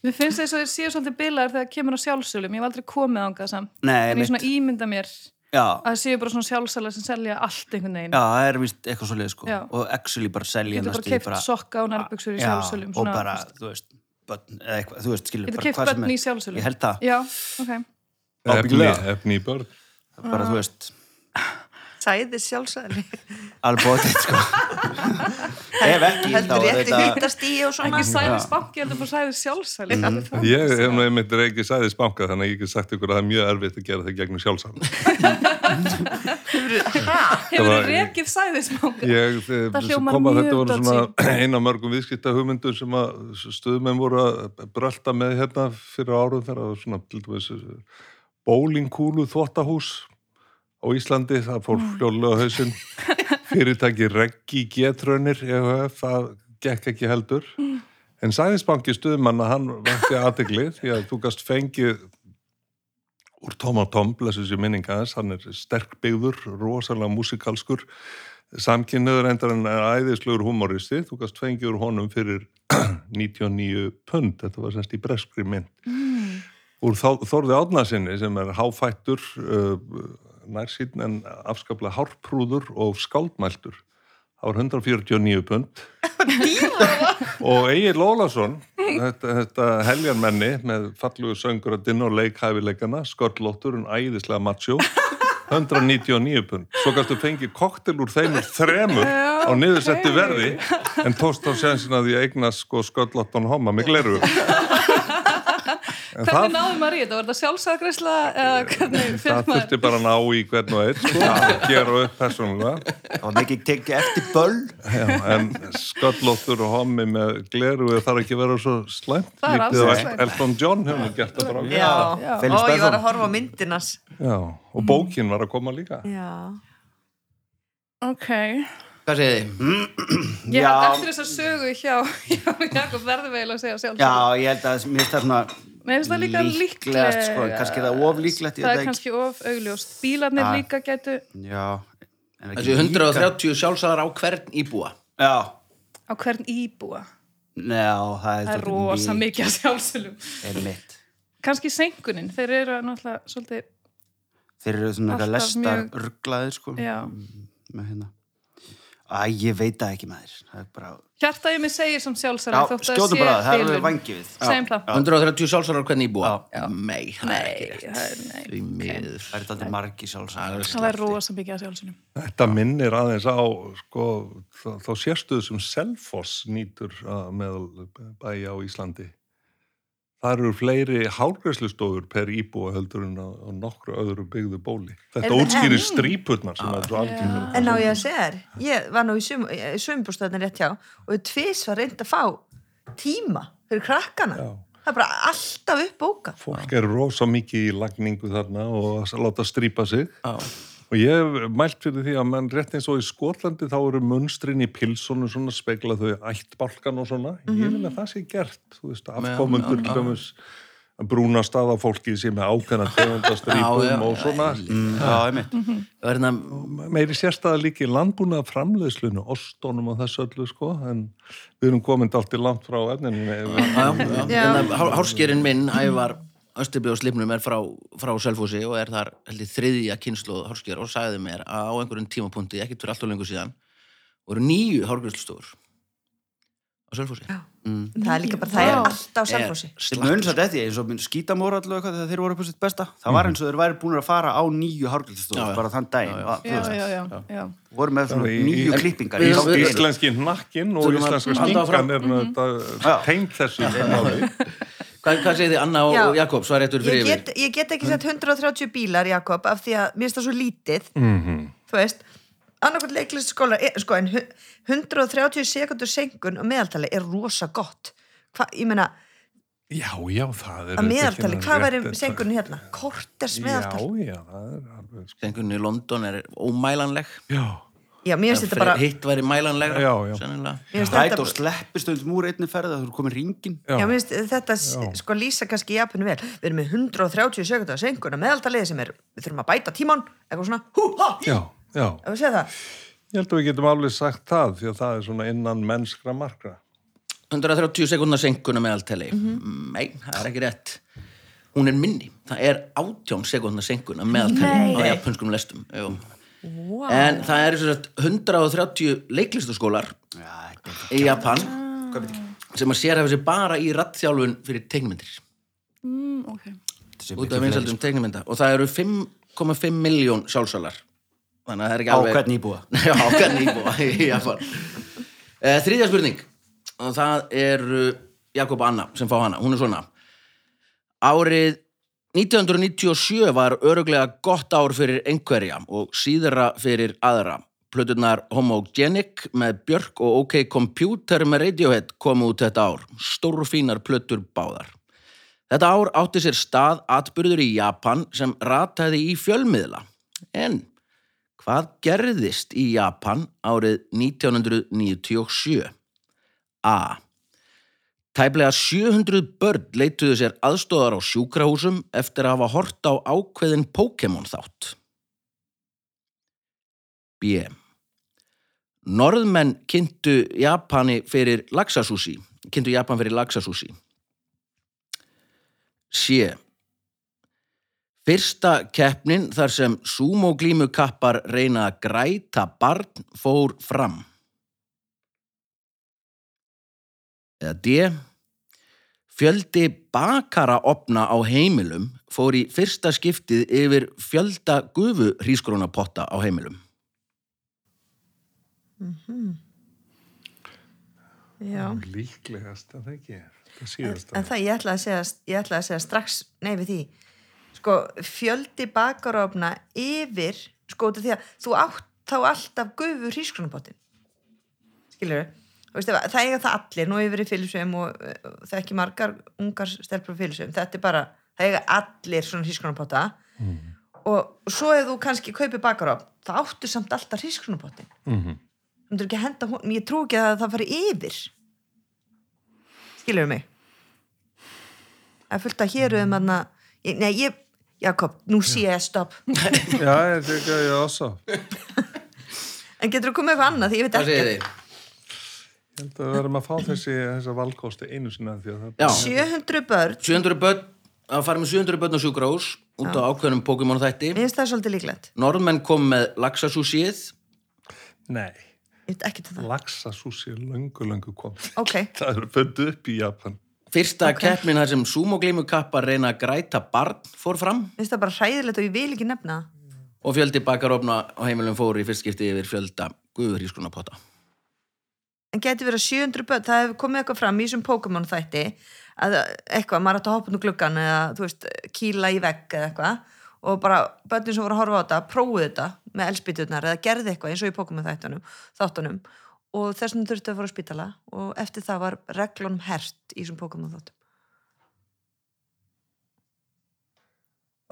[0.02, 2.54] Mér finnst þess að þeir séu svolítið bilaðar þegar kemur á sjálfsölum.
[2.54, 3.72] Ég hef aldrei komið ángað samt.
[3.86, 5.10] Nei, En ég svona ímynda mér
[5.52, 8.14] Já, að það séu bara svona sjálfsölar sem selja allt einhvern veginn.
[8.16, 9.48] já, það er vist eitthvað svo leið, sko.
[9.50, 9.58] Já.
[9.68, 12.88] Og actually bara selja Getur bara næstu keift sokka og nærbuksur í Já, sjálfsölum.
[12.88, 13.86] og svona, bara, þú veist.
[14.32, 16.56] börn, eða eitthvað, þú veist, skilur Getur bara keift hvað sem börn í sjálfsölum.
[16.62, 17.04] Ég held það.
[17.04, 17.70] Já, ok.
[17.72, 18.96] Efni, Ábyggilega.
[19.12, 19.66] efni í börn.
[20.22, 20.92] Bara, þú veist,
[22.02, 23.04] Sæði sjálfsæðli
[23.62, 24.34] alveg bótið, sko.
[25.82, 26.98] Ef ekki, Heldur þetta...
[27.02, 29.96] hýtast í og svona Ekki sæðis banki, heldur bara sæðis sjálfsæli.
[29.98, 30.44] Mhm.
[30.46, 33.22] Ég hef nú einmitt reykið sæðis banka þannig að ég get sagt ykkur að það
[33.22, 34.78] er mjög erfitt að gera það gegnum sjálfsafn.
[37.52, 39.08] Hefur þið rekið sæðis banka?
[39.08, 43.10] Ég, Það það hljómar mjög þetta voru svona eina af mörgum viðskipta hugmyndur sem að
[43.58, 47.50] stöðmenn voru að brölda með hérna fyrir árum þegar það var svona til dæmis
[48.48, 49.90] bólingkúlu þvottahús
[50.82, 51.90] á Íslandi, það fór Mm.
[51.96, 52.72] fljóðlega hausinn
[53.52, 56.28] fyrirtæki Reggi Getrönir EHF, það
[56.62, 57.80] gekk ekki heldur Mm.
[58.22, 62.04] en sæðisbanki stuðmanna hann vakti aðtegli því að þú gast fengið
[63.42, 67.82] úr Tom og Tom, blessu sér minninga þess, hann er sterk byggður, rosalega músikalskur,
[68.54, 72.44] samkynniður endar en æðislegur humoristi, þú gast fengið úr honum fyrir
[73.18, 75.66] 99 pund, þetta var semst í breskri mynd.
[76.82, 79.74] Úr Þó- Þórði Átnasinni sem er háfættur, uh,
[80.48, 83.76] nærsýn en afskaplega hárprúður og skáldmæltur.
[84.42, 85.82] Það var 149 pund.
[87.52, 93.86] og Egil Ólason, þetta, þetta heljarmenni með fallugu söngur að dinn og leikhæfileikana, sköllóttur, en
[93.86, 94.78] æðislega macho,
[95.52, 96.66] 199 pund.
[96.82, 100.52] Svo kannstu fengið koktel úr þeim úr þremur á niðursetti verði,
[101.04, 104.18] en tókst á sjansin að því að eignast sko sköllóttan homma með gleru.
[106.12, 107.16] Hvernig það- náðum maður í þetta?
[107.18, 111.22] Var þetta sjálfsagreisla eða hvernig Það þurfti bara að ná í hvern og einn, sko,
[111.28, 112.96] að gera upp persónulega.
[113.12, 114.58] Það var mikið tekið eftir böll.
[115.32, 115.48] En
[115.80, 119.32] sköllóttur og hommi með gleru þarf ekki að vera svo slæmt.
[119.40, 120.20] Það er ekki slæmt.
[120.26, 121.64] Elton John hefur gert það bara.
[121.72, 122.34] Já, Já.
[122.52, 124.36] Og ég var að horfa á myndinas Já,
[124.74, 126.02] og bókin var að koma líka.
[126.04, 126.52] Já,
[128.02, 128.28] Ok.
[129.06, 129.82] Hvað segið þið?
[130.54, 131.94] Ég held eftir þessa sögu hjá,
[132.30, 133.98] hjá Jakob eiginlega að segja sjálf.
[133.98, 137.22] Já, ég held að mér finnst það svona Mér finnst það líka líklegast, líklega.
[137.26, 139.88] sko, kannski er það of líklegt, Það er kannski of augljóst.
[140.02, 140.54] Bílarnir Ah.
[140.56, 141.80] líka getu Já.
[142.42, 144.92] en ekki Þessi líka- 130 sjálfsagðar á hvern íbúa.
[145.18, 145.52] Já.
[146.08, 147.04] á hvern íbúa.
[147.56, 150.14] Já, það er Það er rosa mikið að sjálfsölum.
[150.44, 150.98] Er mitt.
[151.42, 153.62] Kannski senkunin, þeir eru náttúrulega svolítið,
[154.62, 156.74] Þeir eru svona eitthvað lestar mjög- rugglaðir, sko.
[156.78, 157.10] já.
[157.74, 158.08] Með hérna.
[159.12, 160.36] Æ, ég veit það ekki maður.
[160.48, 160.90] Það er bara...
[161.22, 163.68] Hjarta ég mig segir sem sjálfsölu Já, þótt að skjóðum bara, það er bilun.
[163.70, 164.30] alveg vangi við.
[164.42, 164.88] Segjum það.
[164.96, 166.30] 130 sjálfsagðar á hvern íbúa.
[166.50, 166.64] Já.
[166.72, 167.84] Nei, það er ekki Nei, rétt.
[167.92, 168.62] það er, nei.
[168.80, 169.26] Miður.
[169.28, 170.72] Það er þetta margi sjálfsagt.
[170.72, 171.96] Það er rosa mikið að sjálfsölum.
[172.18, 173.38] Þetta minnir aðeins á,
[173.84, 174.06] sko,
[174.62, 177.88] þá, þá sérstuðu sem Selfoss nýtur að meðal
[178.24, 179.06] bæja á Íslandi.
[180.22, 183.26] Það eru fleiri hálgræslustofur per íbúa heldur en á,
[183.58, 184.94] nokkru öðru byggðu bóli.
[185.16, 187.48] Þetta útskýrir strípurnar sem er svo algjörnum.
[187.58, 189.24] en á ég að segja þér ég var nú í
[189.82, 192.22] sömbústöðin rétt hjá og við tvís var reynd að fá
[193.02, 194.50] tíma fyrir krakkana Já.
[194.84, 199.42] það er bara alltaf uppbókað Fólk er rosa mikið í lagningu þarna og að láta
[199.48, 200.06] strípa sig.
[200.22, 200.36] Já.
[200.92, 204.00] Og ég hef mælt fyrir því að mann rétt eins og í Skotlandi þá eru
[204.04, 207.38] munstrin í pilsonu svona spegla þau ættbálkan og svona.
[207.48, 210.26] Ég vil að það sé gert, þú veist, afkomundur hljómus
[211.08, 214.48] brúna staða fólki sem er ákveðna tegunda Já, já, strípum og svona.
[214.60, 215.54] Mm, já, ég mitt.
[216.02, 216.32] Það er hérna,
[216.92, 221.06] Meiri sérstæða líki landbúna framleiðslunu, ostónum og þessu öllu, sko, en
[221.56, 223.24] við erum komin allt í langt frá efninu.
[224.28, 226.18] hérna, hárskerinn minn, Ævar
[226.60, 227.56] Östubbi og Slipnum er frá,
[228.00, 231.74] frá Selfossi og er þar held ég, þriðja kynslu hársker og sagði mér að á
[231.80, 233.54] einhverjum tímapunkti, ekkert fyrir allt og lengur síðan
[234.28, 237.24] voru nýju hárgræslustofur á Selfossi
[237.62, 240.88] það er líka bara, það er alltaf á selfósi Þeir munum satt eftir, eins og
[240.88, 242.86] minn skítamóra allavega eitthvað þegar þeir voru upp á sitt besta.
[243.04, 245.44] Það var eins og þeir væri búin að fara á nýju já.
[245.54, 246.16] bara þann daginn.
[246.16, 246.26] Já, já.
[246.26, 247.44] og, þú Já, veist, já, já, já.
[247.78, 248.14] Voru með
[248.48, 249.26] nýju klippingar.
[249.62, 251.38] Íslenski hnakkin og áfram.
[251.38, 253.70] stingan er þetta tengt þessu.
[255.02, 257.52] Hvað, hvað segir þið Anna og, og Jakob, svo er réttur ég fyrir get, ég
[257.56, 260.90] get ekki sett 130 bílar Jakob af því að mér finnst það svo lítið.
[260.94, 261.38] Mhm.
[261.72, 262.04] þú veist
[262.62, 264.28] annarkvæmt leiklistaskóla, er- sko en hu-
[264.68, 267.90] 130 sekundur senkun á meðaltali er rosa gott.
[268.36, 268.90] Hva, ég meina,
[269.72, 270.76] Já, já, það er...
[270.76, 272.58] að meðaltali, hvað væri rétt- senkunni hérna?
[272.70, 275.06] Korters meðaltali Já, já, það er alveg.
[275.16, 277.06] Stengunni í London er ómælanleg.
[277.32, 277.44] Já,
[278.06, 280.14] já, mér finnst þetta bara hitt væri mælanlegra Já, já.
[280.20, 280.52] sennilega.
[280.72, 283.58] mér finnst Strætó þetta, sleppist um úr einni ferð að þú eru komin ringin.
[283.68, 283.76] já.
[283.78, 284.88] já, mér finnst þetta Já.
[285.02, 288.92] sko lýsa kannski Japanu vel við erum með 130 sekundur senkun á meðaltalið sem er,
[289.16, 291.38] við þurfum að bæta tíman eitthvað svona, hú, ha, já,
[291.76, 291.86] já.
[292.02, 292.56] ef við segja það
[293.12, 296.14] Ég held að við getum alveg sagt það því að það er svona innan mennskra
[296.16, 296.54] markra.
[297.32, 300.72] 130 sekundar senkuna með alltali Nei, það er ekki rétt
[301.52, 305.90] Hún er minni, það er 18 sekundar senkuna með alltali á japanskum lestum Jú.
[306.42, 306.88] Wow.
[306.92, 311.42] En það er sem sagt 130 leiklistaskólar Já, er í Japan
[311.92, 312.22] hvað veit ekki.
[312.62, 315.18] sem að sérhæfa sig bara í rattþjálfun fyrir teiknmyndir
[315.82, 316.44] Mm, ok.
[316.92, 320.76] Þetta sé út af vinsaldum teiknmynda og það eru 5,5 miljón sjálfsalar
[321.48, 322.58] þannig að það er ekki Á alveg hvern íbúa.
[322.76, 324.44] Nei, á hvern íbúa í Japan.
[325.42, 326.20] Uh, Þriðja spurning.
[326.86, 327.64] Og það er
[328.38, 329.80] Jakob Anna sem fá hana, hún er svona.
[331.02, 331.58] Árið
[332.12, 337.38] 1997 var öruglega gott ár fyrir einhverja og síðara fyrir aðra
[337.72, 342.82] Plöturnar Homogenic með Björk og OK Computer með Radiohead komu út þetta ár.
[343.00, 344.68] Stórfínar plötur báðar.
[345.48, 349.80] Þetta ár átti sér stað atbyrður í Japan sem rataði í fjölmiðla.
[350.36, 350.60] En
[351.40, 355.64] hvað gerðist í Japan árið 1997?
[356.68, 357.00] A.
[358.12, 364.28] Tæplega 700 börn leituðu sér aðstóðar á sjúkrahúsum eftir að hafa hort á ákveðin Pokémon
[364.28, 364.74] þátt.
[367.22, 367.46] B.
[368.84, 372.18] Norðmenn kynntu Japani fyrir laxasúsi.
[372.52, 373.70] Kynntu Japan fyrir laxasúsi.
[375.92, 376.28] C.
[378.02, 384.00] Fyrsta keppnin þar sem sumoglímu kappar reyna að græta barn fór fram.
[387.42, 387.90] Eða D.
[389.12, 396.56] Fjöldi bakara opna á heimilum fór í fyrsta skiptið yfir fjölda gufu hrískrónapotta á heimilum.
[401.42, 401.66] Já.
[401.92, 403.20] Líklegast, en það ekki.
[403.20, 406.54] Það En, síðast en það ég ætla að segja, ég ætla að segja strax nei
[406.56, 406.80] við því
[407.58, 407.76] sko
[408.08, 410.38] fjöldi bakarofna yfir
[410.72, 413.76] sko því að þú átt þá alltaf gufu hrísgrunapottin
[414.94, 415.28] skilur
[415.72, 419.72] það eiga það allir, nú yfir í fylgsveim og uh, það er ekki margar ungar
[419.72, 421.02] stelpur fylgsveim, þetta er bara
[421.38, 423.04] það eiga allir svona hrísgrunapotta
[423.40, 423.60] mm.
[424.04, 428.36] og, svo ef þú kannski kaupir bakarof, það áttu samt alltaf hrísgrunapottin mm -hmm.
[429.48, 431.16] hún, ég trú ekki að það fari yfir
[433.02, 433.46] skilur mig
[435.28, 436.46] það er fullt að hér um að
[436.98, 437.32] nei, ég,
[437.82, 441.06] Jakob, nú sé ég stopp Já, ég tekur að ég ásá.
[442.80, 444.61] en getur þú komið eitthvað annað, því ég veit ekki?
[445.72, 448.82] Ég held að við verðum að fá þessi, þessa valkosti einu sinna því að það
[448.82, 450.62] Já, 700 börn, 700 börn
[451.16, 452.48] að fara með 700 börn á sjúkrahús
[452.82, 457.00] út á ákveðnum Pokémon þætti mér finnst það svolítið líklegt Norðmenn kom með laxasúsíð
[458.12, 458.28] Nei,
[458.84, 461.34] ég veit ekki til það, laxasúsi er löngu, löngu kom.
[461.56, 463.38] ok Það eru fundið upp í Japan.
[463.72, 464.20] Fyrsta Ok.
[464.26, 468.60] keppnin þar sem sumoglímukappar reyna að græta barn fór fram mér finnst það bara hræðilegt
[468.60, 469.76] og ég vil ekki nefna það.
[470.04, 473.96] og fjöldi bakarofna á heimilum fór í fyrst skipti yfir fjölda guðurískunapotta.
[475.32, 478.44] En geti verið 700 börn, það hefur komið eitthvað fram í þessum Pokémon þætti
[479.02, 482.68] að eitthvað, maður átt að hoppa nú gluggan eða þú veist, kýla í vegg eða
[482.68, 486.82] eitthvað og bara börnin sem voru að horfa á þetta prófuðu þetta með elspýturnar eða
[486.84, 488.22] gerði eitthvað eins og í Pokémon þættunum,
[488.60, 489.00] þáttunum
[489.58, 493.40] og þessum þurftu að fara á spítala og eftir það var reglunum hert í þessum
[493.40, 493.98] Pokémon þáttum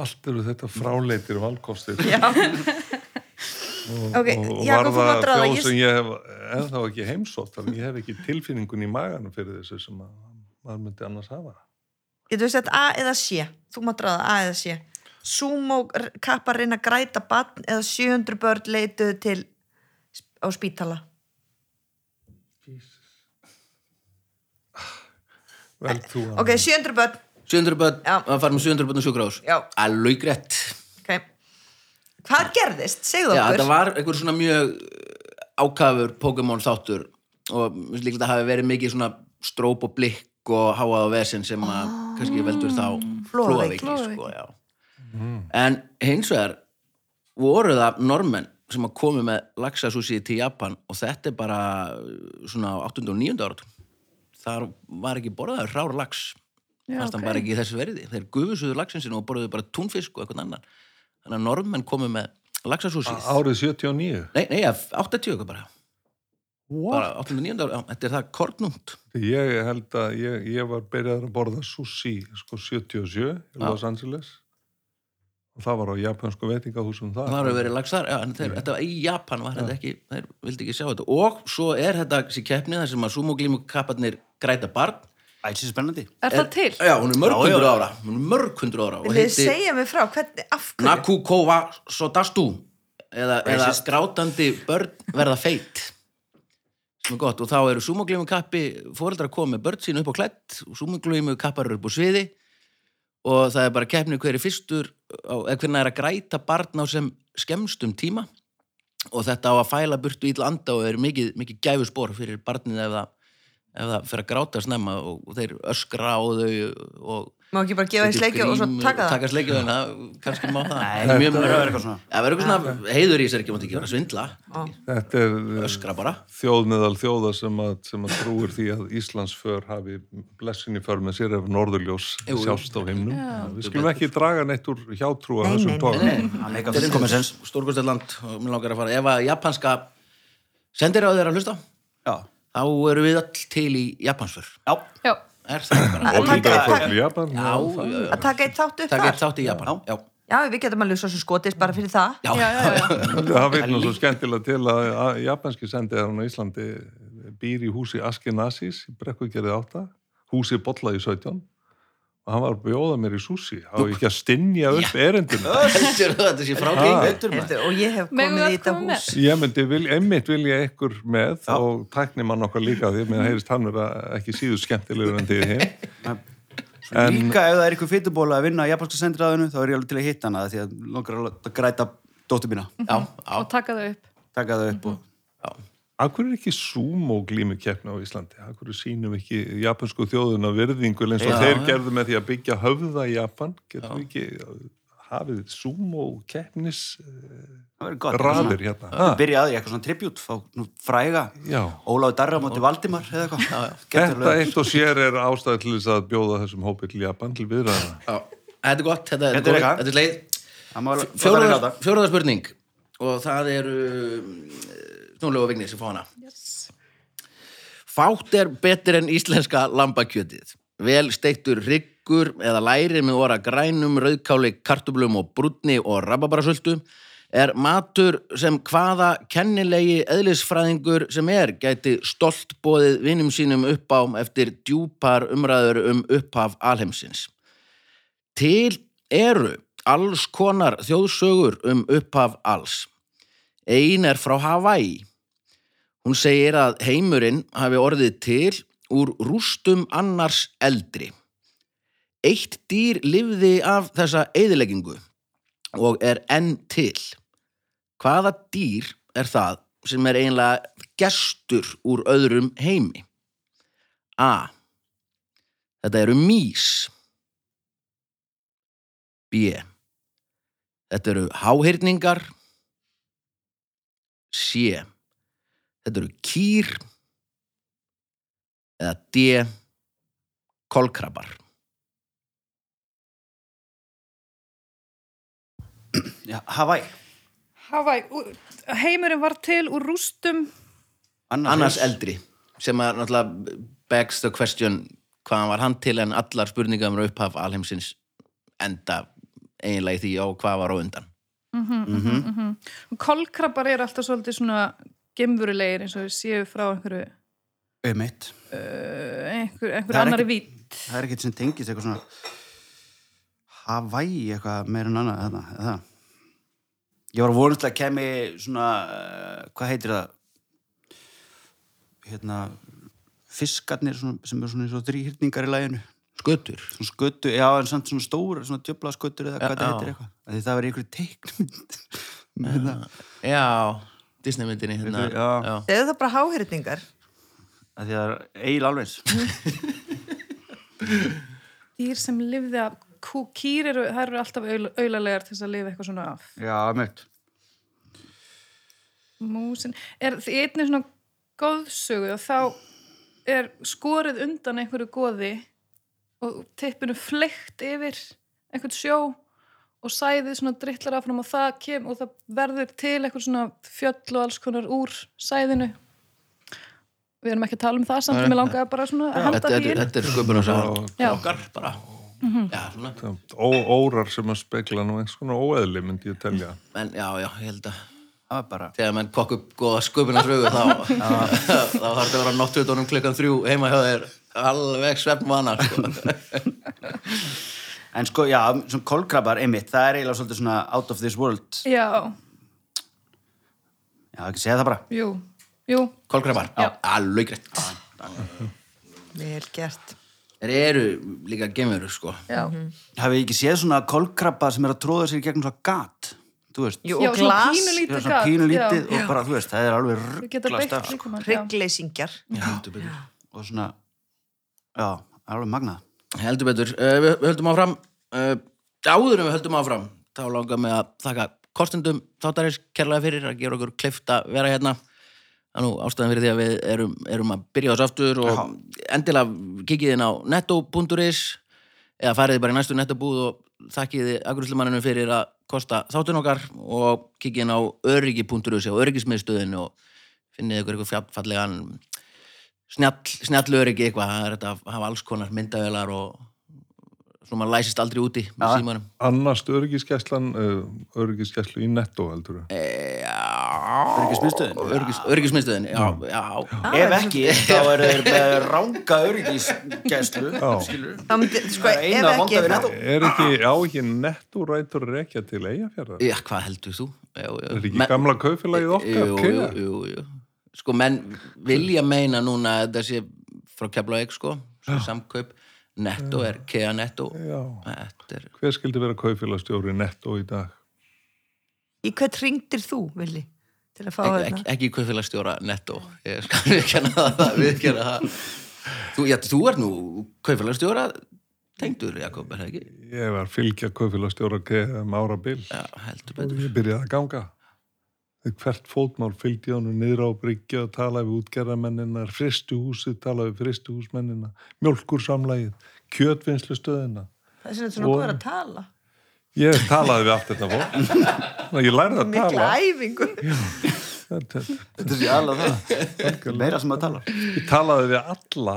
[0.00, 1.98] Allt eru þetta fráleitir valkostir.
[2.08, 2.22] Já,
[3.90, 6.08] og, Ok, og var það þjóð ég- sem ég hef
[6.56, 10.10] ennþá ekki heimsótt þannig ég hef ekki tilfinningun í maganum fyrir þessu sem að
[10.64, 11.54] maður myndi annars hafa
[12.30, 14.78] getur við sett A eða C þú mátt ráða A eða C
[15.22, 15.82] Sumo
[16.24, 19.38] kappar reyna að græta barn eða 700 börn leituðu til
[20.40, 21.02] á spítala
[25.80, 27.18] Vel þú að ok, 700 börn
[27.50, 28.16] 700 börn, Já.
[28.30, 29.38] að fara með 700 börn á sjúkrahús.
[29.42, 29.56] Já.
[29.82, 30.54] Alveg greitt.
[32.20, 32.28] Okay.
[32.30, 33.02] hvað gerðist?
[33.08, 34.76] segðu Já, okkur þetta var einhver svona mjög
[35.60, 37.08] ákafur Pokémon þáttur
[37.50, 39.10] og að það hafi verið mikið svona
[39.44, 42.86] stróp og blikk og háað og vesen sem að kannski veldur þá
[43.30, 44.44] flóaveiki, sko, já.
[45.56, 46.56] En hins vegar
[47.40, 51.60] voru það normenn sem að komi með laxasúsi til Japan og þetta er bara
[52.48, 53.06] svona á 8.
[53.10, 53.34] og 9.
[53.40, 53.72] áratum.
[54.40, 54.68] Þar
[55.02, 56.30] var ekki borðaður rár lax.
[56.86, 57.26] Já, Fannst hann ok.
[57.26, 58.06] bara ekki í þessu verði.
[58.10, 60.70] Þeir gufusuður laxinsinu og borðuðu bara túnfisk og eitthvað annan.
[61.30, 62.26] Þannig að normenn komi með
[62.66, 63.12] laxasúsi.
[63.30, 65.68] árið 79 Nei, nei, ja, 80 eitthvað bara.
[66.70, 67.36] Bara 8.
[67.38, 67.54] og 9.
[67.62, 68.96] ára, þetta er það kornungt.
[69.14, 73.62] ég held að ég, ég var byrjaður að borða sushi sko 77 í.
[73.62, 74.34] Los Angeles
[75.56, 78.74] og það var á japansku veitingahúsum það Það hefur verið lagsar, já, en þeir, þetta
[78.74, 81.06] var í Japan var þetta ekki, þeir vildi ekki sjá þetta.
[81.10, 85.00] Og svo er þetta þessi keppni þar sem að sumoglímu kapparnir græta barn.
[85.48, 86.04] Æsir spennandi.
[86.20, 86.72] Er það til?
[86.76, 87.88] Já, hún er mörg hundru ára.
[88.04, 88.98] Hún er mörg hundru ára.
[89.06, 90.88] þið heitir segja mig frá hvernig, af hverju?
[90.88, 92.50] Nakukova Sodastu.
[93.10, 95.86] Eða, eða grátandi börn verða feitt.
[97.08, 97.40] Er gott.
[97.40, 101.34] Og þá eru sumoglímu kappi, fóreldrar komið með börn sín upp á klætt og sumoglímu
[101.40, 102.28] kappar eru upp á sviði
[103.28, 104.92] og það er bara keppni hver er fyrstur
[105.28, 108.26] á, eða hvernig er að græta barn á sem skemmstum tíma
[109.10, 112.80] og þetta á að fæla burtu ítla anda og er mikið, mikið gæfuspor fyrir barnið
[112.84, 113.10] ef það,
[113.70, 116.48] ef það fyrir að gráta snemma og, og þeir öskra á þau
[117.18, 119.08] og Má ekki bara gefa því sleikju og svo taka það?
[119.10, 119.88] taka sleikju þannig að
[120.22, 121.94] kannski má það Nei, Það er mjög það verður eitthvað svona.
[122.12, 124.26] Það verður eitthvað svona heiður í sér ekki, mátt ekki vera að svindla
[124.86, 128.84] þetta er eh, öskra bara þjóð meðal þjóða sem að, sem að trúir því að
[129.00, 129.98] Íslands för hafi
[130.38, 133.34] blessin í för með sér ef norðurljós sjást á himnum Já.
[133.56, 137.32] við skulum ekki draga neitt úr hjátrú að þessum sens.
[137.50, 139.74] stórkostelland og mér langar að fara ef að japanska
[140.70, 141.58] sendir á þeirra að hlusta.
[142.56, 144.74] Þá eru við öll til í japansför Já.
[145.06, 145.12] Já.
[145.50, 148.06] er það bara Að og líka taka- fólk í Japan Já, já, já.
[148.16, 149.04] Að taka eitt þátt upp Það þar?
[149.10, 149.76] gett þátt í Japan Já.
[149.94, 149.98] Já,
[150.30, 152.12] Já, við getum alveg svo sem skotist bara fyrir það.
[152.22, 152.84] já, Já, já, já.
[153.34, 156.66] það veit nú svo skemmtilega til að, að japanski sendiðarinn á Íslandi
[157.40, 159.82] býr í húsi Askenasis í brekkugerði 8
[160.30, 161.40] húsi bollaði 17
[162.26, 165.30] og hann var að bjóða mér í sushi á ekki að stinja upp að.
[165.74, 169.06] Heyrðu, og ég hef komið í þetta hús.
[169.24, 171.54] Ég myndi, vil, einmitt vilja ykkur með Já.
[171.56, 175.46] og tækni mann okkar líka því mér heyrist hann vera ekki síður skemmtilegur en þið
[175.54, 175.64] hinn.
[176.90, 179.76] En- Líka ef það er eitthvað fytubóla að vinna á japanska sendiræðinu þá er ég
[179.78, 181.84] alveg til að hitta hana því að langar að græta
[182.26, 182.64] dóttur mína.
[182.82, 184.08] Já, já, Og taka það upp.
[184.34, 185.60] Taka það upp og...
[186.00, 188.38] Akkur er ekki sumo glímu keppni á Íslandi?
[188.48, 192.56] Akkur sínum ekki japansku þjóðuna virðingu eins og Já, þeir gerðu með því að byggja
[192.62, 193.52] höfða í Japan?
[193.72, 194.24] Getum við ekki
[195.10, 196.80] hafið sumo keppnis
[197.98, 198.88] gott raðir hérna.
[198.92, 201.60] Það Ha, byrjaði eitthvað svona tribut fá nú fræga Já.
[201.90, 206.06] Óláfi Darra móti Valdimar eða eitthvað Þetta eitt og sér er ástæði til þess að
[206.12, 207.96] bjóða þessum hópi til Japan til viðræðana.
[208.06, 208.16] Já,
[208.68, 209.82] þetta er gott, þetta er, eitthvað.
[209.82, 210.14] þetta er leið.
[211.82, 212.52] Fjóraða spurning
[213.00, 213.76] og það eru
[215.20, 216.06] Snúlega og Vignir sem fá hana.
[216.24, 216.70] Yes.
[217.90, 220.56] Fátt er betur en íslenska lambakjötið.
[220.80, 226.78] Vel steiktur ryggur eða læri með óra grænum, rauðkáli, kartublum og brúnni og rababarasöldu
[227.30, 234.00] er matur sem hvaða kennilegi eðlisfræðingur sem er gæti stolt bóðið vinnum sínum upp á
[234.22, 237.28] eftir djúpar umræður um upphaf alheimsins.
[238.34, 238.80] Til
[239.10, 239.54] eru
[239.86, 242.86] alls konar þjóðsögur um upphaf alls.
[243.66, 245.04] Ein er frá Hawaii.
[246.10, 248.56] Hún segir að heimurinn hafi orðið til
[248.90, 251.12] úr rústum annars eldri.
[252.26, 254.96] Eitt dýr lifði af þessa eyðileggingu
[255.78, 256.98] og er enn til.
[258.02, 263.06] Hvaða dýr er það sem er eiginlega gestur úr öðrum heimi?
[264.18, 264.50] A.
[265.86, 266.68] Þetta eru mís.
[269.30, 269.54] B.
[270.90, 272.26] Þetta eru háhyrningar.
[274.34, 274.82] C.
[275.86, 276.70] Þetta eru kýr
[278.80, 279.44] eða D.
[280.70, 281.26] Kolkrabbar.
[286.22, 286.84] Já, Hawaii
[287.70, 288.04] Hawaii,
[288.78, 290.44] heimurinn var til úr rústum
[291.34, 292.16] Annars eldri,
[292.58, 293.58] sem að náttúrulega
[293.90, 294.80] begs the question
[295.26, 297.92] hvaðan var hann til en allar spurningar um upphaf alheimsins
[298.62, 299.04] enda
[299.62, 301.06] eiginlega í því á hvað var á undan.
[302.98, 304.60] kolkrabbar eru alltaf svolítið svona
[305.20, 307.06] gemvurulegir eins og séu frá einhverju
[307.86, 308.32] Einmitt.
[308.52, 308.58] uh,
[309.30, 312.02] einhver, einhver Það er annari ekki- vít Það er ekkert sem tengist eitthvað svona
[313.66, 315.80] Hawaii eitthvað meira en annað eða það.
[317.14, 318.06] Ég var vonast að kemi
[318.38, 320.10] svona, uh, hvað heitir það?
[322.10, 322.36] Hérna,
[323.30, 325.80] fiskarnir svona, sem eru svona eins og þrýhyrningar í læginu.
[326.20, 330.10] Svona skötu, já, en samt svona stóra, svona djöfla skötur eða hvað það heitir eitthvað.
[330.46, 330.88] Það var einhverju
[332.40, 332.80] það.
[333.24, 333.46] Já,
[334.24, 335.00] Disneymyndinni hérna.
[335.68, 336.80] Segðu það bara háhyrningar.
[337.80, 338.14] Af Því það er
[338.50, 338.86] eil alveg
[341.80, 342.74] dýr sem lifði af
[343.36, 344.44] kýr eru, það eru alltaf
[344.80, 346.98] aulalegar til þess að lifa eitthvað svona af Já, meitt.
[349.20, 350.84] músin, er því einnig svona
[351.40, 352.38] góðsögu og þá
[353.30, 355.32] er skorið undan einhverju góði
[356.24, 356.30] og
[356.60, 357.96] tippinu fleikt yfir
[358.52, 358.98] einhvern sjó
[359.80, 364.16] og sæðið svona drittlar áfram og það kem og það verður til eitthvað svona fjöll
[364.16, 365.70] og alls konar úr sæðinu.
[367.20, 369.40] Við erum ekki að tala um það samt að mér langaði bara svona að halda
[369.40, 369.80] Þetta, því þetta, inn.
[369.84, 370.54] þetta er sköpun og sá
[371.12, 371.72] okkar bara.
[373.36, 373.48] Ó,
[373.80, 376.52] órar sem að spegla nú eins konar óeðli myndi ég telja.
[376.76, 377.80] En já, já, ég held að
[378.30, 380.60] Það þegar menn kokk upp góða sköpunarsögu þá,
[381.00, 384.04] þá þarf þetta að vera náttuðunum klukkan þrjú heima hjá þér
[384.38, 385.82] alveg svefnvana sko.
[387.94, 391.62] en sko, já, svona kolkrabbar, einmitt, það er eiginlega svolítið svona out of this world.
[391.66, 391.86] já,
[394.10, 394.80] Já, ekki segja það bara.
[394.92, 395.06] jú,
[395.70, 397.64] jú Kolkrabbar, já, alveg greitt
[399.20, 399.96] Vel gert.
[400.40, 400.82] Þeir eru
[401.28, 402.46] líka gemurur sko já,
[403.00, 406.12] Hafið þið ekki séð svona kolkrabba sem er að tróða sér í gegnum svona gat,
[406.56, 406.80] þú veist?
[406.86, 407.60] Jú, og glas.
[407.76, 410.70] er svona pínu lítið og bara, þú veist, það er alveg Þau geta ruggla beitt
[410.70, 411.06] staf, sko.
[413.30, 413.66] Og svona,
[414.74, 414.88] já,
[415.30, 415.84] alveg magnað.
[416.18, 416.74] Heldur betur.
[416.76, 417.74] Uh, við, við höldum áfram.
[418.10, 418.36] Uh,
[418.86, 423.42] áður en við höldum áfram þá langar mig að þakka kostendum þáttarins kærlega fyrir að
[423.42, 424.76] gera okkur kleift að vera hérna.
[425.50, 428.42] Það er nú ástæðan fyrir því að við erum, erum að byrja þess aftur og
[428.94, 431.22] endilega kikið inn á netto.is
[432.00, 437.10] eða farið bara í næstu nettobúð og þakkiði agrúslimanninu fyrir að kosta þáttun okkar og
[437.20, 437.60] kikið inn á
[437.96, 439.74] öryggi.is og öryggismiðstöðin og
[440.38, 441.58] finnið ykkur eitthvað fallegan
[442.70, 446.18] snjall, snjall öryggi eitthvað, það er þetta að hafa alls konar myndavelar og
[447.30, 448.58] svo maður læsist aldrei úti með Já.
[448.58, 452.40] símanum Annast öryggiskeslan, uh, öryggiskeslu í netto heldur?
[454.00, 456.22] Öryggis, öryggismiðstöðin, já, já,
[456.74, 460.32] Ef ekki, þá eru þeir með ranga öryggisgæslu,
[460.66, 460.96] skilur.
[461.06, 462.40] Það myndi, sko, er ef ekki.
[462.40, 466.02] Er ekki, á ekki netto rætur rekja til eigafjörðar?
[466.02, 466.88] já, hvað heldur þú?
[467.20, 469.14] Er ekki gamla kaufélagið okkar?
[469.14, 470.08] Jú, jú, jú.
[470.56, 471.00] Sko, menn
[471.46, 473.02] vilja meina núna að þetta sé
[473.56, 474.34] frá Keflavík, sko,
[474.86, 475.34] samkaup
[475.80, 477.38] netto er Kea netto Já.
[477.66, 480.56] Þetta er, Hver skildi vera kaufélagstjóri netto í dag?
[481.86, 483.22] í hvert ringdir þú, Vili?
[483.76, 484.26] Til að fá ekki, hérna?
[484.28, 488.08] ekki, ekki kaufélagstjóra netto ég skal við kenna það, við kenna það
[488.96, 489.70] þú, já, þú ert nú
[490.26, 490.86] kaufélagstjóra
[491.60, 492.62] tengdur Jakob, er það ekki?
[492.96, 494.40] Ég var fylgja kaufélagstjóra
[494.82, 497.22] um ára bil Já, heldur og ég byrjaði að ganga.
[498.24, 504.28] Hvert fótmál fylgdi honum niður á bryggja og talaði við útgerðamennina, fristuhúsið talaði við fristuhúsmennina,
[504.60, 505.54] mjölkursamlægið,
[505.96, 507.06] kjötvinnslustöðina.
[507.40, 508.64] Það er svona svona góður að tala.
[509.40, 510.76] Ég talaði við allt þetta fólk.
[511.66, 512.50] Ég lærði að tala.
[512.60, 513.08] æfingu.
[514.10, 514.40] Þetta-
[514.74, 516.24] Þetta sé alveg það.
[516.40, 517.00] Meira sem að tala.
[517.38, 518.54] Ég talaði við alla,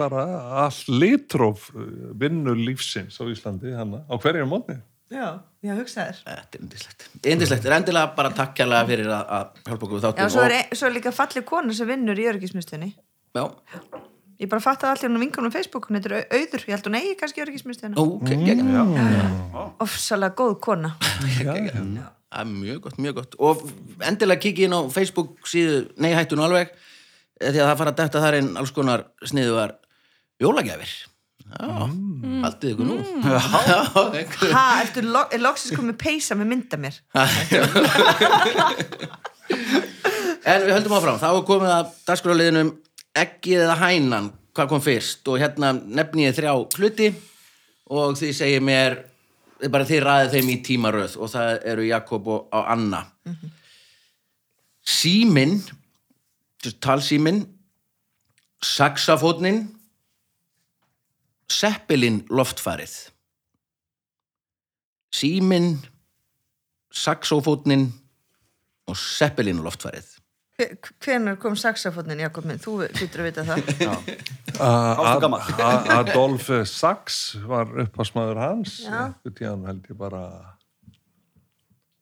[0.00, 0.24] bara
[0.66, 1.68] all litróf
[2.18, 4.80] vinnu lífsins á Íslandi, hana, á hverjum mótni.
[5.10, 5.24] Já,
[5.66, 6.20] já, hugsaðir.
[6.22, 7.06] Þetta er indislegt.
[7.26, 10.44] Indislegt, er endilega bara takk kærlega fyrir að, að hjálpa okkur við Já, þáttum svo
[10.46, 12.92] er, ein- svo er líka fallið kona sem vinnur í öryggismistunni.
[13.34, 13.44] Já,
[14.40, 16.86] Ég bara fatt að allir hún vinkunum á Facebook, hún heitir Au- Auður, ég held
[16.88, 17.98] hún eigi kannski öryggismistunni.
[18.00, 18.70] ok, gegn
[19.84, 20.94] Ofsalega góð kona.
[21.44, 21.74] Já, já.
[22.30, 23.62] Það er mjög gott, mjög gott og
[24.06, 27.90] endilega kikið inn á Facebook síðu Nei hættu nú alveg eh, því að það fara
[27.92, 29.72] að detta þar inn alls konar sniðugar
[30.40, 31.09] jólagjafir Já,
[31.50, 32.96] haldið ykkur nú.
[33.24, 37.00] Einhver- Ha, ertu lo loksins komið peysa með mynda mér?
[40.50, 42.70] En við höldum áfram, þá er komið að dagskráliðinum
[43.20, 45.22] eggið eða hænan hvað kom fyrst?
[45.30, 47.10] Og hérna nefni ég þrjá hluti
[47.90, 48.98] og því segir mér
[49.70, 53.02] bara þið ræðið þeim í tímaröð og það eru Jakob og á Anna.
[54.86, 55.58] Símin
[56.80, 57.42] talsímin
[58.64, 59.66] saxafótnin
[61.50, 62.92] Seppelin loftfarið
[65.14, 65.72] Símin
[66.94, 67.88] saxofótnin
[68.90, 70.16] og Seppelin loftfarið
[71.00, 72.58] Hvenar kom saxafónnin, Jakob minn?
[72.60, 73.60] Þú lítur að vita það.
[74.60, 77.16] Ad- Adolf Sachs
[77.48, 80.20] var uppásmaður hans tíðan held ég bara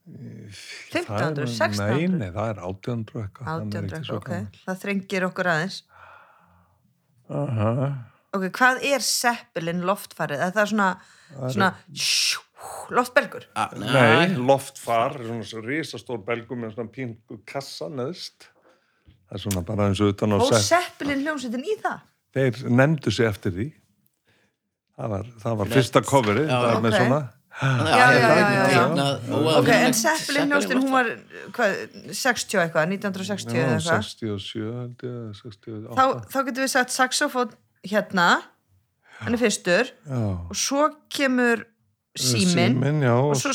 [0.09, 1.79] 1500, það er- 1600?
[1.87, 4.61] Nei, nei, það er 1800 eitthvað hann er 1800, ekki svo ok.
[4.67, 5.79] Það þrengir okkur aðeins.
[7.39, 7.73] Aha.
[8.37, 10.43] Ok, hvað er seppelin loftfarið?
[10.49, 10.89] Er það svona,
[11.55, 12.43] svona sjú,
[12.93, 13.47] loftbelgur?
[13.57, 18.51] Ah, Nei, loftfar, svona svo risastór belgum með svona pínku kassa neðst
[19.29, 22.05] það er svona bara eins og utan á Og sepp seppelin hljómsveitin í það?
[22.37, 23.67] þeir nefndu sig eftir því
[24.99, 27.03] það var, það var fyrsta coverið Já, það var með ok.
[27.03, 27.21] svona
[27.59, 29.39] Já, já, já, já, já.
[29.59, 31.09] Ok, en seppelin hljómsveitin, hún var,
[31.57, 31.73] hvað,
[32.15, 34.05] 60 eitthvað, 1960 já, eða eitthvað.
[34.13, 37.57] 67 held ég 68 Þá, þá getum við sagt saxofón
[37.87, 38.29] hérna,
[39.21, 40.23] hann er fyrstur, já.
[40.49, 41.67] og svo kemur
[42.19, 43.53] símin, já, og svo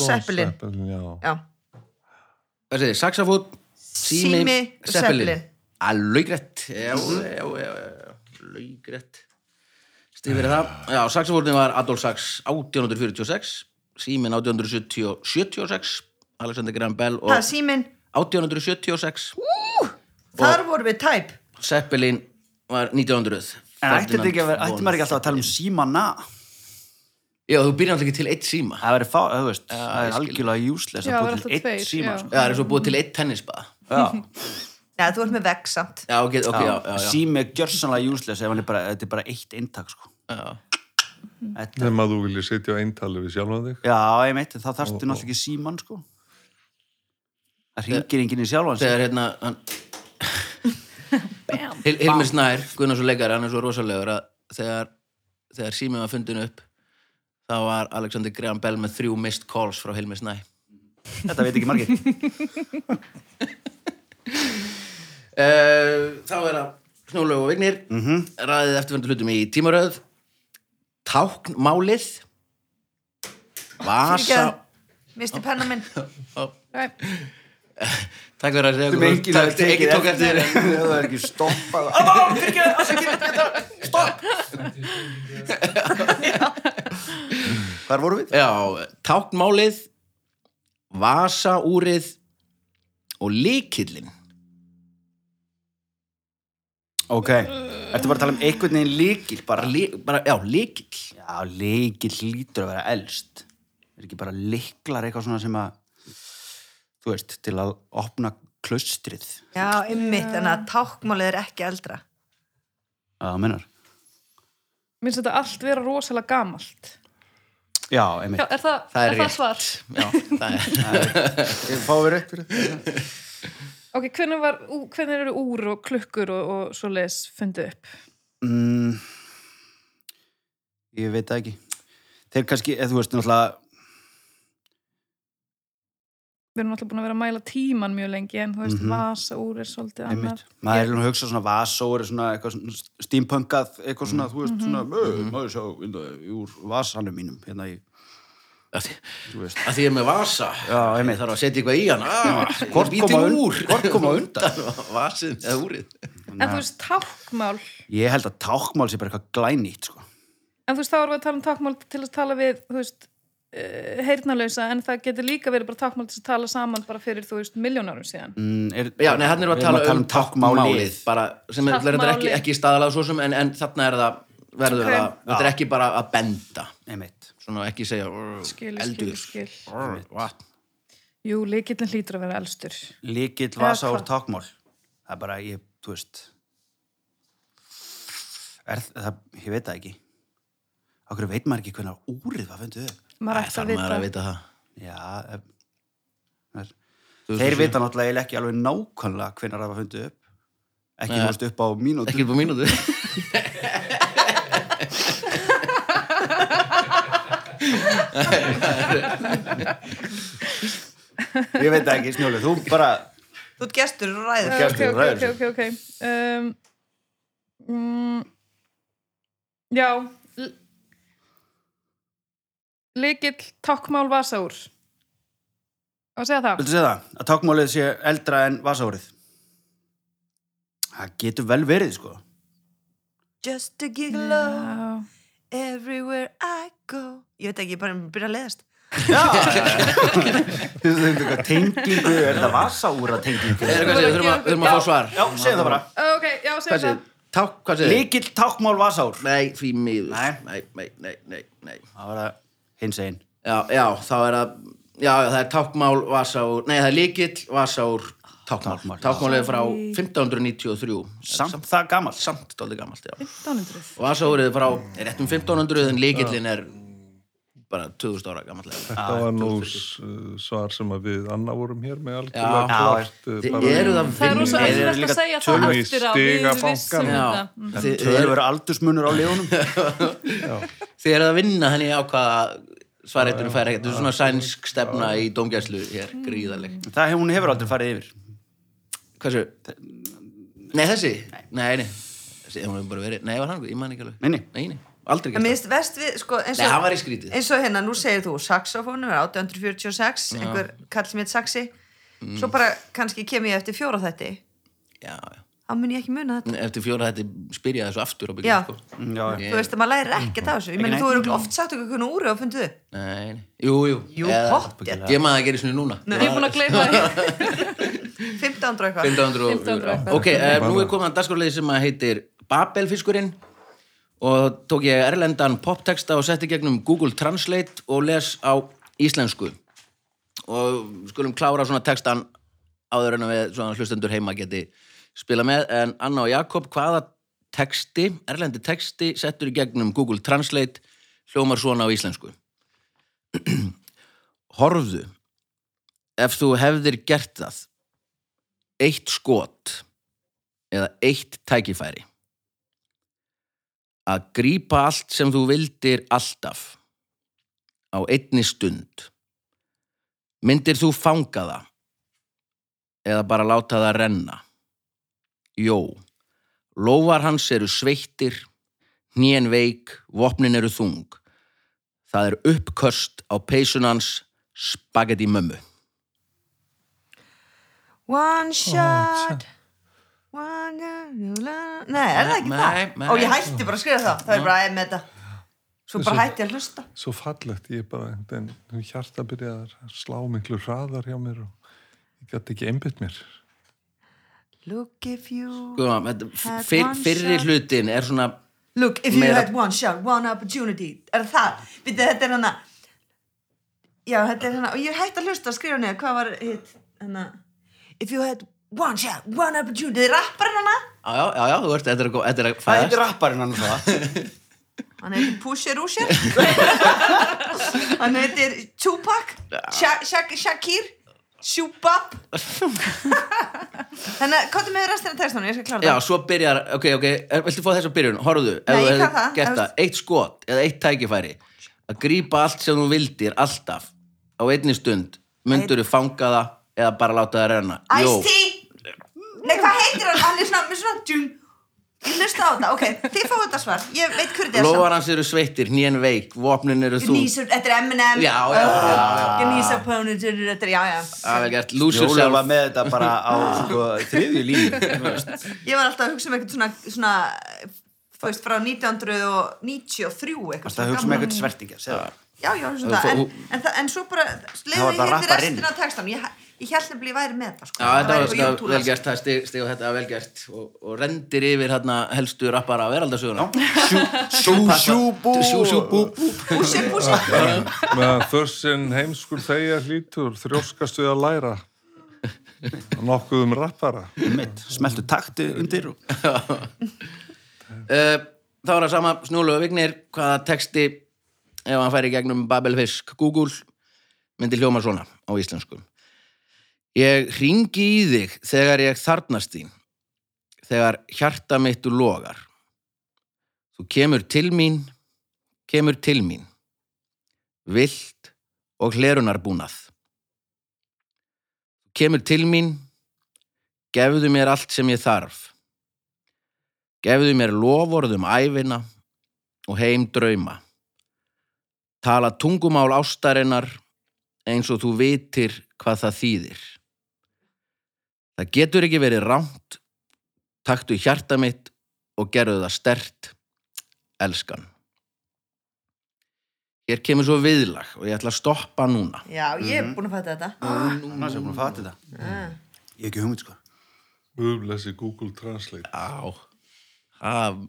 [2.73, 4.79] Hvað segir, saxafót, sími,
[6.73, 9.27] já, já, já, laugrætt
[10.23, 10.67] stíð fyrir það.
[10.87, 13.53] Já, saxafótin var Adolf Sax 1846
[13.99, 15.97] símin 1876
[16.43, 17.83] Alexander Graham Bell og það símin,
[18.15, 19.33] 1876
[20.39, 21.35] þar vorum við tæp.
[21.59, 22.21] Seppelin
[22.71, 26.05] var 1900 En ætti að maður ekki alltaf að tala um símana?
[27.49, 30.09] já, þú byrjar alltaf ekki til eitt síma Það verður fá, þú veist, það ég
[30.09, 32.19] er algjörlega useless Já, að það búið til eitt tveir, síma, já.
[32.21, 32.29] sko.
[32.29, 34.03] já, það er svo búið til eitt tennisbað Já,
[34.93, 36.03] Já, þú ert með vegg samt.
[36.05, 37.07] já, ok, ok, já, já, já.
[37.09, 40.11] sími er gjörsanlega useless ef hann er bara, þetta er bara eitt eintak, sko.
[40.29, 40.43] já.
[41.43, 43.97] Þetta, Nefn að þú viljið sitja á eintali við sjálfan þig já,
[44.29, 45.97] ég meit, þá þarftu náttúrulega ekki síman, sko.
[47.73, 48.85] Það ringir enginn í sjálfan sig.
[48.85, 49.57] þegar hérna hann.
[51.85, 54.21] Hil Hilmir Snær, Gunnar svo leikari, hann er svo rosalegur að
[54.57, 54.87] þegar,
[55.55, 56.61] þegar símið var fundin upp
[57.49, 60.41] þá var Alexander Graham Bell með þrjú missed calls frá Hilmir Snær
[61.03, 61.89] Þetta veit ekki margir.
[65.35, 66.69] uh, Þá er það
[67.13, 68.05] Snjólaug og Vignir mm Mhm.
[68.07, 68.47] -hmm.
[68.49, 69.99] ræðið eftirvendu hlutum í tímaröð
[71.09, 72.05] Táknmálið
[73.83, 74.55] Vasa.
[75.19, 75.83] Misti penna minn.
[78.43, 80.33] Takk fyrir að segja Þetta er enginn að tekið ekki tók eftir.
[80.53, 81.85] Það er ekki stoppað.
[83.87, 84.17] Stopp.
[87.87, 88.33] Hvar vorum við?
[88.35, 88.49] Já,
[89.05, 89.79] táknmálið
[90.93, 92.05] Vasaúrið
[93.23, 94.09] og líkillin
[97.13, 99.67] Ok, ertu bara að tala um einhvern veginn líkil bara?
[99.69, 103.43] Lí, bara, Já, líkill Já, líkil hlýtur að vera elst.
[103.99, 105.75] Er ekki bara liklar eitthvað svona sem að,
[107.03, 107.73] þú veist, til að
[108.03, 108.33] opna
[108.63, 109.25] klaustrið.
[109.57, 111.97] Já, ymmit, þannig að tákmálið er ekki eldra.
[113.23, 113.65] Það mennar.
[115.03, 116.93] minnst þetta allt vera rosalega gamalt.
[117.91, 118.39] Já, einmitt.
[118.39, 119.65] Já, er það, Það er er það svar?
[119.99, 120.05] Já,
[120.39, 120.61] það er
[121.73, 123.03] Ég fá við rétt fyrir þetta.
[123.93, 127.91] Ok, hvernig, var, ú- hvernig eru úr og klukkur og, og svo les fundið upp?
[128.47, 128.95] Mm,
[131.03, 131.53] ég veit ekki.
[132.33, 133.51] Þeir kannski, eða þú veist, náttúrulega,
[136.53, 139.35] við erum alltaf búin að vera að mæla tíman mjög lengi en þú veist, vasa
[139.41, 140.11] úr er svolítið Mhm.
[140.13, 140.43] Annað.
[140.61, 142.75] Maður er að hugsa svona vasóri svona eitthvað svona
[143.07, 147.79] steampunkað eitthvað svona, þú veist, svona mm maður sjá inda, úr vasanum mínum hérna í,
[148.73, 148.93] að því,
[149.33, 149.57] þú veist.
[149.65, 150.51] að því ég er með vasa.
[150.69, 153.53] Já, ég þarf að setja eitthvað í hann Hvort koma un- úr.
[153.69, 154.61] hvort koma undan?
[154.97, 155.85] vasin eða úrið.
[156.33, 159.99] En þú veist, tákmál ég held að tákmál sé bara eitthvað glænýtt sko.
[160.67, 162.77] en þú veist, þá erum við að tala um tákmál til að tala við, þú
[162.77, 163.07] veist
[163.53, 167.37] heyrnalösa, en það getur líka verið bara tákmál til að tala saman bara fyrir, þú
[167.41, 171.25] veist, miljónarum síðan mm, er, Já, nei, hann er að tala um tákmálið tákmálið bara,
[171.53, 172.13] sem er, er Táknmálið.
[172.15, 174.21] ekki, ekki staðalega svo sem en, en þarna er það
[174.63, 174.93] verður Ok.
[174.93, 179.15] það, þetta er ekki bara að benda einmitt svona ekki segja "Rrr, Skil, skil, eldur
[179.17, 179.47] skil.
[180.13, 180.45] Vatn."
[181.23, 182.75] jú, líkillin hlýtur að vera elstur
[183.05, 184.07] líkill vasa úr hvað?
[184.11, 186.23] tákmál það er bara, ég, þú veist
[188.67, 189.93] er það, ég veit það ekki
[191.13, 194.25] okkur veit maður ekki hvernig úrið var fundið upp maður ætti að maður að vita
[194.27, 194.37] það.
[194.83, 194.99] Já,
[195.35, 195.41] ef,
[196.63, 196.73] er,
[197.43, 200.19] þeir vita náttúrulega ekki alveg nákvæmlega hvernig það var fundið upp.
[201.03, 202.09] Ekki, veist, upp á mínútu.
[202.13, 202.65] Ekki upp á mínútu.
[211.63, 212.89] Ég veit ekki, Snjóli, þú bara
[213.57, 214.49] Þú ert gestur og ræður.
[214.49, 215.17] ok, Gestur, ok, ræður.
[215.17, 215.61] ok, ok, ok.
[216.03, 216.45] Um,
[217.69, 218.21] mm,
[219.77, 219.89] já
[222.95, 223.35] l- líkill
[223.65, 224.53] tákmál vasa úr
[226.13, 229.07] á að segja það viltu segja það, að tákmálið sé eldra en vasárið
[230.93, 232.13] það getur vel verið, sko
[233.43, 235.03] Just a giggle Já.
[235.51, 237.01] everywhere I go.
[237.43, 238.61] Ég veit ekki, ég bara byrja að leiðast.
[239.09, 239.19] já,
[240.79, 245.23] þú veist, eitthvað tengingu er það vasárað tengingu við þurfum að, að fá svar já,
[245.41, 245.79] segja það bara
[246.13, 247.01] ok, já, segja það
[247.33, 247.89] Ták, hvað segir?
[247.97, 250.31] líkill tákmál vasár Nei, því miður Nei.
[250.45, 251.79] nei, nei, nei, nei, nei.
[251.95, 252.31] það var það
[252.83, 254.57] hins einn Já, já, þá er það
[255.03, 258.11] Já, það er tákmál vasa úr Nei, það er líkill vasa úr
[258.47, 258.99] tákmál.
[259.01, 262.19] Tákmálið er frá 1593 samt það gamalt.
[262.19, 263.15] Samt dálítið gamalt, já.
[263.23, 264.67] 1500 Vasa úrið er frá,
[264.99, 266.65] er rétt um 1500 en líkillin er
[267.73, 269.97] bara 2000 ára gamalt Þetta var nú s-
[270.45, 272.21] svar sem að við Anna vorum hér með Já.
[272.21, 276.47] algjörlega klárt, eh, Þið eru það það er líka að segja það eftir á við
[276.63, 277.41] vissum þetta.
[277.57, 277.73] Mm.
[277.83, 279.47] þið, eru, aldursmunur á legunum
[281.03, 282.37] þið eru að vinna henni á hvaða
[283.03, 287.51] svarreitunum fær ekkert, þetta er svona sænsk stefna í dómgæslu hér, gríðaleg það hún hefur
[287.51, 288.13] aldrei farið yfir.
[289.23, 289.43] Hversu?
[290.73, 291.13] Nei, þessi?
[291.51, 294.19] Nei, nei Þessi, hún hefur bara verið, nei, var hann, ég man ekki alveg.
[294.23, 294.79] Nei, nei.
[295.05, 295.13] Nei, nei.
[295.15, 297.63] aldrei En mér gert við, sko, eins Nei, hann og, var í skrítið eins og
[297.63, 301.69] hérna, nú segir þú, saxofónu er 1846, einhver kall sem heit saxi,
[302.23, 302.37] Mm.
[302.39, 304.37] svo bara kannski kem ég eftir fjóra þetta,
[305.03, 306.55] Já, já þá mun ég ekki muna þetta.
[306.63, 308.35] Eftir fjóra þetta spyrja þessu aftur á Já.
[308.37, 310.71] byggjum, sko Mm, já, Ég- Þú veist að maður lærir ekkert af þessu.
[310.71, 312.75] Ég Ekki þú eru oft sagt okkur hvernig úri og fundið upp.
[312.93, 315.09] Nei, nei, jú, jú Jú, Eða-.
[315.09, 316.99] Ég maður að gera svona núna ég er búin að gleyma því
[318.43, 319.03] 15 og eitthvað.
[319.03, 320.13] 1500 og 1500 og eitthvað.
[320.13, 323.33] Ok, uh, nú er komið að dagskorleið sem heitir Babelfiskurinn
[324.23, 328.55] og tók ég erlendan poptexta og setti gegnum Google Translate og les á
[329.01, 329.49] íslensku.
[330.47, 332.23] Og skulum klára svona textan
[332.93, 334.65] áður en við svona hlustendur heima geti
[335.17, 335.65] spila með.
[335.69, 337.03] En Anna og Jakob, hvaða
[337.53, 340.79] texti, erlendi texti settur í gegnum Google Translate
[341.33, 342.31] hljómar svona á íslensku?
[344.59, 345.03] Horfðu
[346.21, 347.61] ef þú hefðir gert það
[348.83, 349.79] eitt skot
[350.73, 352.05] eða eitt tækifæri
[354.09, 356.77] að grípa allt sem þú vildir alltaf
[357.93, 359.09] á einni stund.
[360.43, 361.69] Myndir þú fanga það
[363.13, 364.39] eða bara láta það renna?
[365.59, 365.93] Jó,
[366.75, 368.35] lófar hans eru sveittir
[369.15, 371.05] hnén veik, vopnin eru þung.
[372.09, 374.23] Það er uppköst á peysunans
[374.53, 375.57] spagetti mömmu.
[378.07, 379.31] One shot.
[379.31, 379.62] one...
[380.33, 382.95] Nei, er það ekki Nei, það?
[382.97, 383.09] nei.
[383.13, 385.01] Og ég hætti bara að skrifa það Það er bara að með þetta
[385.93, 388.47] Svo bara hætti ég að hlusta svo fallegt, ég bara en,
[388.81, 391.69] hjarta byrjaði að slá miklu hraðar hjá mér og
[392.23, 393.19] ég gæti ekki einbytt mér
[394.71, 397.45] Look if you Sko, þetta- Had fyr, one fyrri shot.
[397.45, 398.27] hlutin er svona
[398.79, 401.61] Look if you had one shot, one opportunity Er það?
[401.85, 402.53] Býttu, þetta er hana
[404.07, 406.73] Já, þetta er hana Og ég hætti að hlusta að skrifa niður Hvað var hitt?
[407.03, 407.27] Hana
[407.99, 408.47] If you had
[408.79, 412.09] one shot, one opportunity Þið rapparinn hana Já, já, já, já, þú veist, þetta er
[412.09, 412.81] að, þetta er fæðast.
[412.83, 413.53] heitir rapparinn hann?
[415.03, 416.07] Hann heitir Pusher Usher
[418.01, 419.33] Hann heitir Tupac
[419.75, 420.85] Sha Sha Shakir
[421.43, 422.13] Shubab
[423.93, 425.47] Þannig að hvað er með restina af textunum?
[425.49, 427.05] Ég skal klára Já, það svo byrjar, ok, ok,
[427.35, 428.19] er- viltu fá þess að byrjun?
[428.25, 431.33] Horfðu, ef þú hefði kann það, eitt skot eða eitt tækifæri
[431.91, 433.89] að grípa allt sem þú vildir alltaf
[434.39, 435.19] á einni stund
[435.51, 437.75] Myndur þú fanga það eða bara láta það renna?
[437.99, 438.37] Ice-T
[439.93, 440.21] heitir hann?
[440.25, 441.31] Hann er svona, með svona djum
[442.03, 442.81] Ég hlusta á þetta, ok,
[443.13, 446.33] þið fáið þetta svar Ég veit hverju þetta er Lofar hans eru sveittir, nýjan veik,
[446.35, 447.13] vopnin eru þú.
[447.15, 449.05] Nýsur, þetta er M&M Já, já, já, já,
[449.39, 449.45] já.
[449.53, 452.35] Nýsa pönundur, þetta er, já, já Það er vel gert, lose Jóla yourself.
[452.35, 454.43] var með þetta bara á sko, þriðju
[455.05, 455.31] veist.
[455.63, 457.13] Ég var alltaf að hugsa um eitthvað svona, svona
[458.19, 462.11] Þú veist, frá 1993 eitthvað Það hugsa um eitthvað svertingja segðu.
[462.43, 465.37] Já, já, svona, Þú- en, þú- en, það- en svo bara Það var ég hérna
[465.39, 466.25] restina af textan Ég,
[466.59, 467.77] ég held nefnilega ég væri með það sko.
[467.79, 468.83] Já, þetta var væri þetta eitthvað vel YouTube-lag.
[468.87, 469.17] gert, það
[469.47, 473.45] stig og þetta var vel gert og, og rendir yfir hérna helstu rappara á veraldasöguna.
[474.43, 476.31] Sjú, sjú, bú Sjú, sjú, bú, bú.
[476.51, 477.11] Pússi, pússi
[477.97, 481.53] Meðan þörsinn heimskur þegja hlítur, þrjóskast við að læra.
[483.03, 484.05] Nokkuð um rappara.
[484.71, 485.95] Smeltu takti undir og...
[487.89, 488.19] Uh,
[488.63, 490.85] þá er það sama snúlu og vignir hvaða texti
[491.65, 493.51] ef hann færi gegnum Babelfisk Google
[494.39, 495.79] myndi hljóma svona á íslensku.
[496.97, 499.71] Ég ringi í þig þegar ég þarnast þín
[500.67, 502.37] þegar hjarta mitt logar.
[503.73, 504.83] Þú kemur til mín
[505.73, 506.43] kemur til mín.
[507.65, 508.33] Vilt
[508.77, 509.73] og hlerunarbúnað.
[511.87, 512.75] Þú kemur til mín
[513.95, 515.47] gefðu mér allt sem ég þarf.
[517.03, 518.83] Gefðu mér lofórð um æfina
[519.67, 520.59] og heim drauma.
[522.03, 523.69] Tala tungumál ástarinnar
[524.49, 526.65] eins og þú vitir hvað það þýðir.
[528.33, 529.79] Það getur ekki verið ránt,
[530.67, 531.71] taktu hjarta mitt
[532.19, 533.31] og gerðu það stert,
[534.21, 534.67] elskan.
[536.89, 539.23] Hér kemur svo viðlag og ég ætla að stoppa núna.
[539.31, 542.23] Já, ég er búin að fæta þetta Núna sem búin að fatta þetta
[542.99, 543.55] Ég hef ekki hugmynd sko
[544.35, 545.87] Guðblessi Google Translate.
[545.93, 546.33] Á,
[547.21, 547.59] það,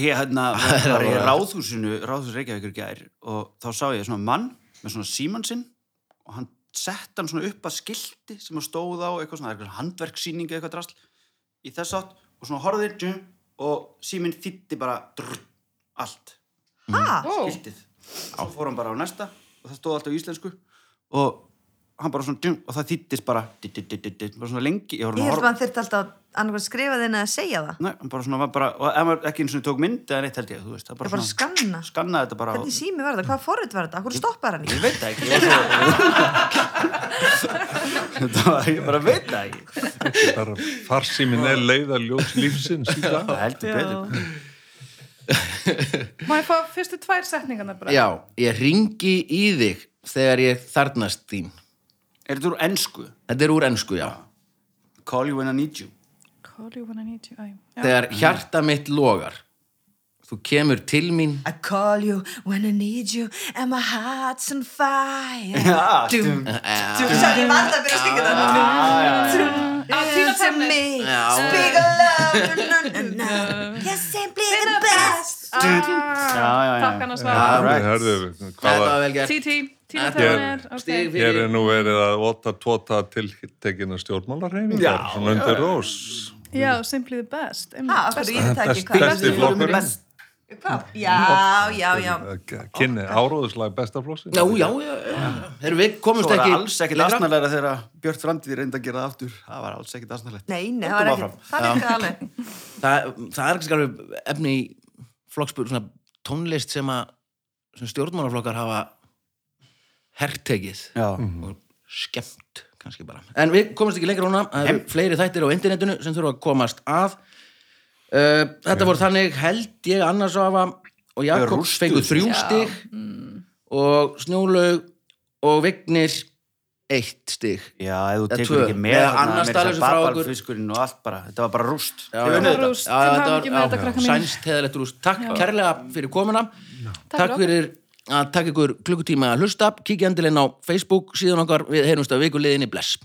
[0.00, 0.46] Ég hérna
[0.94, 4.48] var í ráðhúsinu Ráðhús Reykjavíkur gær og þá sá ég svona mann
[4.80, 5.66] með svona síman sinn
[6.24, 9.76] og hann sett hann svona upp að skilti sem hann stóð á eitthvað svona, eitthvað
[9.76, 10.94] handverksýningu eitthvað drasl
[11.66, 13.20] í þess átt og svona horfði djum,
[13.60, 15.36] og síminn þýtti bara drr,
[16.00, 16.36] allt.
[16.90, 17.20] Ha?
[17.26, 17.82] skiltið.
[18.00, 19.28] Svo fór hann bara á næsta
[19.60, 20.52] og það stóð alltaf á íslensku
[21.20, 21.42] og
[22.00, 25.78] hann bara svona og það þýttist bara bara svona lengi ég, held að hann þurfti
[25.82, 29.04] alltaf annarkvæð skrifa þinn að segja það Nei, hann bara svona var bara og ef
[29.08, 31.28] maður ekki eins og tók mynd eða neitt held ég þú veist, það Ég bara
[31.28, 33.30] skanna skannaði þetta bara Hvernig sími var þetta?
[33.30, 33.98] Hvað forrið var þetta?
[34.00, 34.66] Akkur stoppar hann í?
[34.70, 35.50] Ég veit það ekki ég var svo...
[38.20, 39.66] Þetta var, ég bara veit það ekki
[40.38, 40.52] Bara
[40.86, 43.24] farsímin er leiðaljós lífsins í dag.
[43.26, 44.06] Það heldur betur
[46.26, 47.92] Má ég fá fyrstu tvær setningarnar bara?
[47.94, 48.06] já,
[48.40, 51.50] ég ringi í þig þegar ég þarnast þín.
[52.30, 53.04] Er þetta úr ennsku?
[53.26, 54.10] Þetta er úr ensku, já.
[55.10, 55.88] Call you when I need you
[56.46, 57.36] Call you when I need you.
[57.40, 57.82] Æ, já.
[57.82, 59.32] Þegar hjarta mitt logar,
[60.28, 64.62] þú kemur til mín, I call you when I need you and my heart's on
[64.62, 66.44] fire Já, Dum, dum.
[66.44, 66.60] dum
[67.00, 68.44] Svo ég var alltaf að syngja þetta
[69.90, 70.68] Á, Tina To Turner.
[70.68, 71.24] me, Já.
[71.34, 72.36] speak of love
[72.70, 73.30] na, na, na.
[73.88, 77.34] You're simply the best Já, já, já Takk annars var.
[78.38, 79.28] Þetta var vel gert.
[79.32, 80.60] TT, Tina Hér- Turner.
[80.70, 80.86] ok.
[80.86, 85.94] Hér fyrir, er nú verið að óta tóta tiltekina stjórnmálarhefingar, Já, svona undir rós.
[86.52, 87.74] Já, Simply the Best.
[89.70, 90.00] Best.
[90.50, 90.80] Hvað?
[90.98, 92.14] Já, já, já
[92.74, 94.32] Kynni áróðuslag bestaflossi.
[94.34, 95.28] já, já, já, já.
[95.62, 97.18] Heyrðu, við komumst var ekki það alls ekkert lengra.
[97.20, 100.64] asnalega þegar Björn Framtíð reyndi að gera það aftur Það var alls ekkert asnalegt Nei,
[100.74, 101.36] nei, það var áfram.
[101.36, 102.16] ekki Það er ekki alveg
[102.82, 104.64] Það, það er ekki alveg efni í
[105.30, 105.84] flokkspur, svona
[106.26, 107.14] tónlist sem að
[107.78, 108.80] sem stjórnmálaflokkar hafa
[110.20, 111.56] herrtekið Já, og
[111.90, 113.20] skemmt kannski bara.
[113.36, 116.40] En við komumst ekki lengra núna, það eru fleiri þættir á internetinu sem þurfa að
[116.46, 117.18] komast að.
[118.10, 120.64] Uh, þetta voru þannig held ég annars afa
[121.16, 122.10] og Jakob Rústuðu fengu sig.
[122.10, 122.72] þrjú stig
[123.70, 124.80] og Snjólaug
[125.46, 126.10] og Vignir
[126.90, 127.60] eitt stig.
[127.78, 128.62] já, ef þú Eða tekur tvö.
[128.64, 130.08] ekki með Eða þarna, annar meira staðlaus sem frá okkur.
[130.10, 131.98] babalfiskurinn og allt bara Þetta var bara rúst
[134.08, 134.96] sænst heðalegt rúst.
[135.04, 136.42] Takk kærlega fyrir komuna.
[137.12, 137.70] Takk fyrir fyrir
[138.08, 139.72] að taka ykkur klukkutíma að hlusta.
[139.84, 142.96] Kíkja endilinn á Facebook síðan okkar við heyrumst að viku liðinni bless.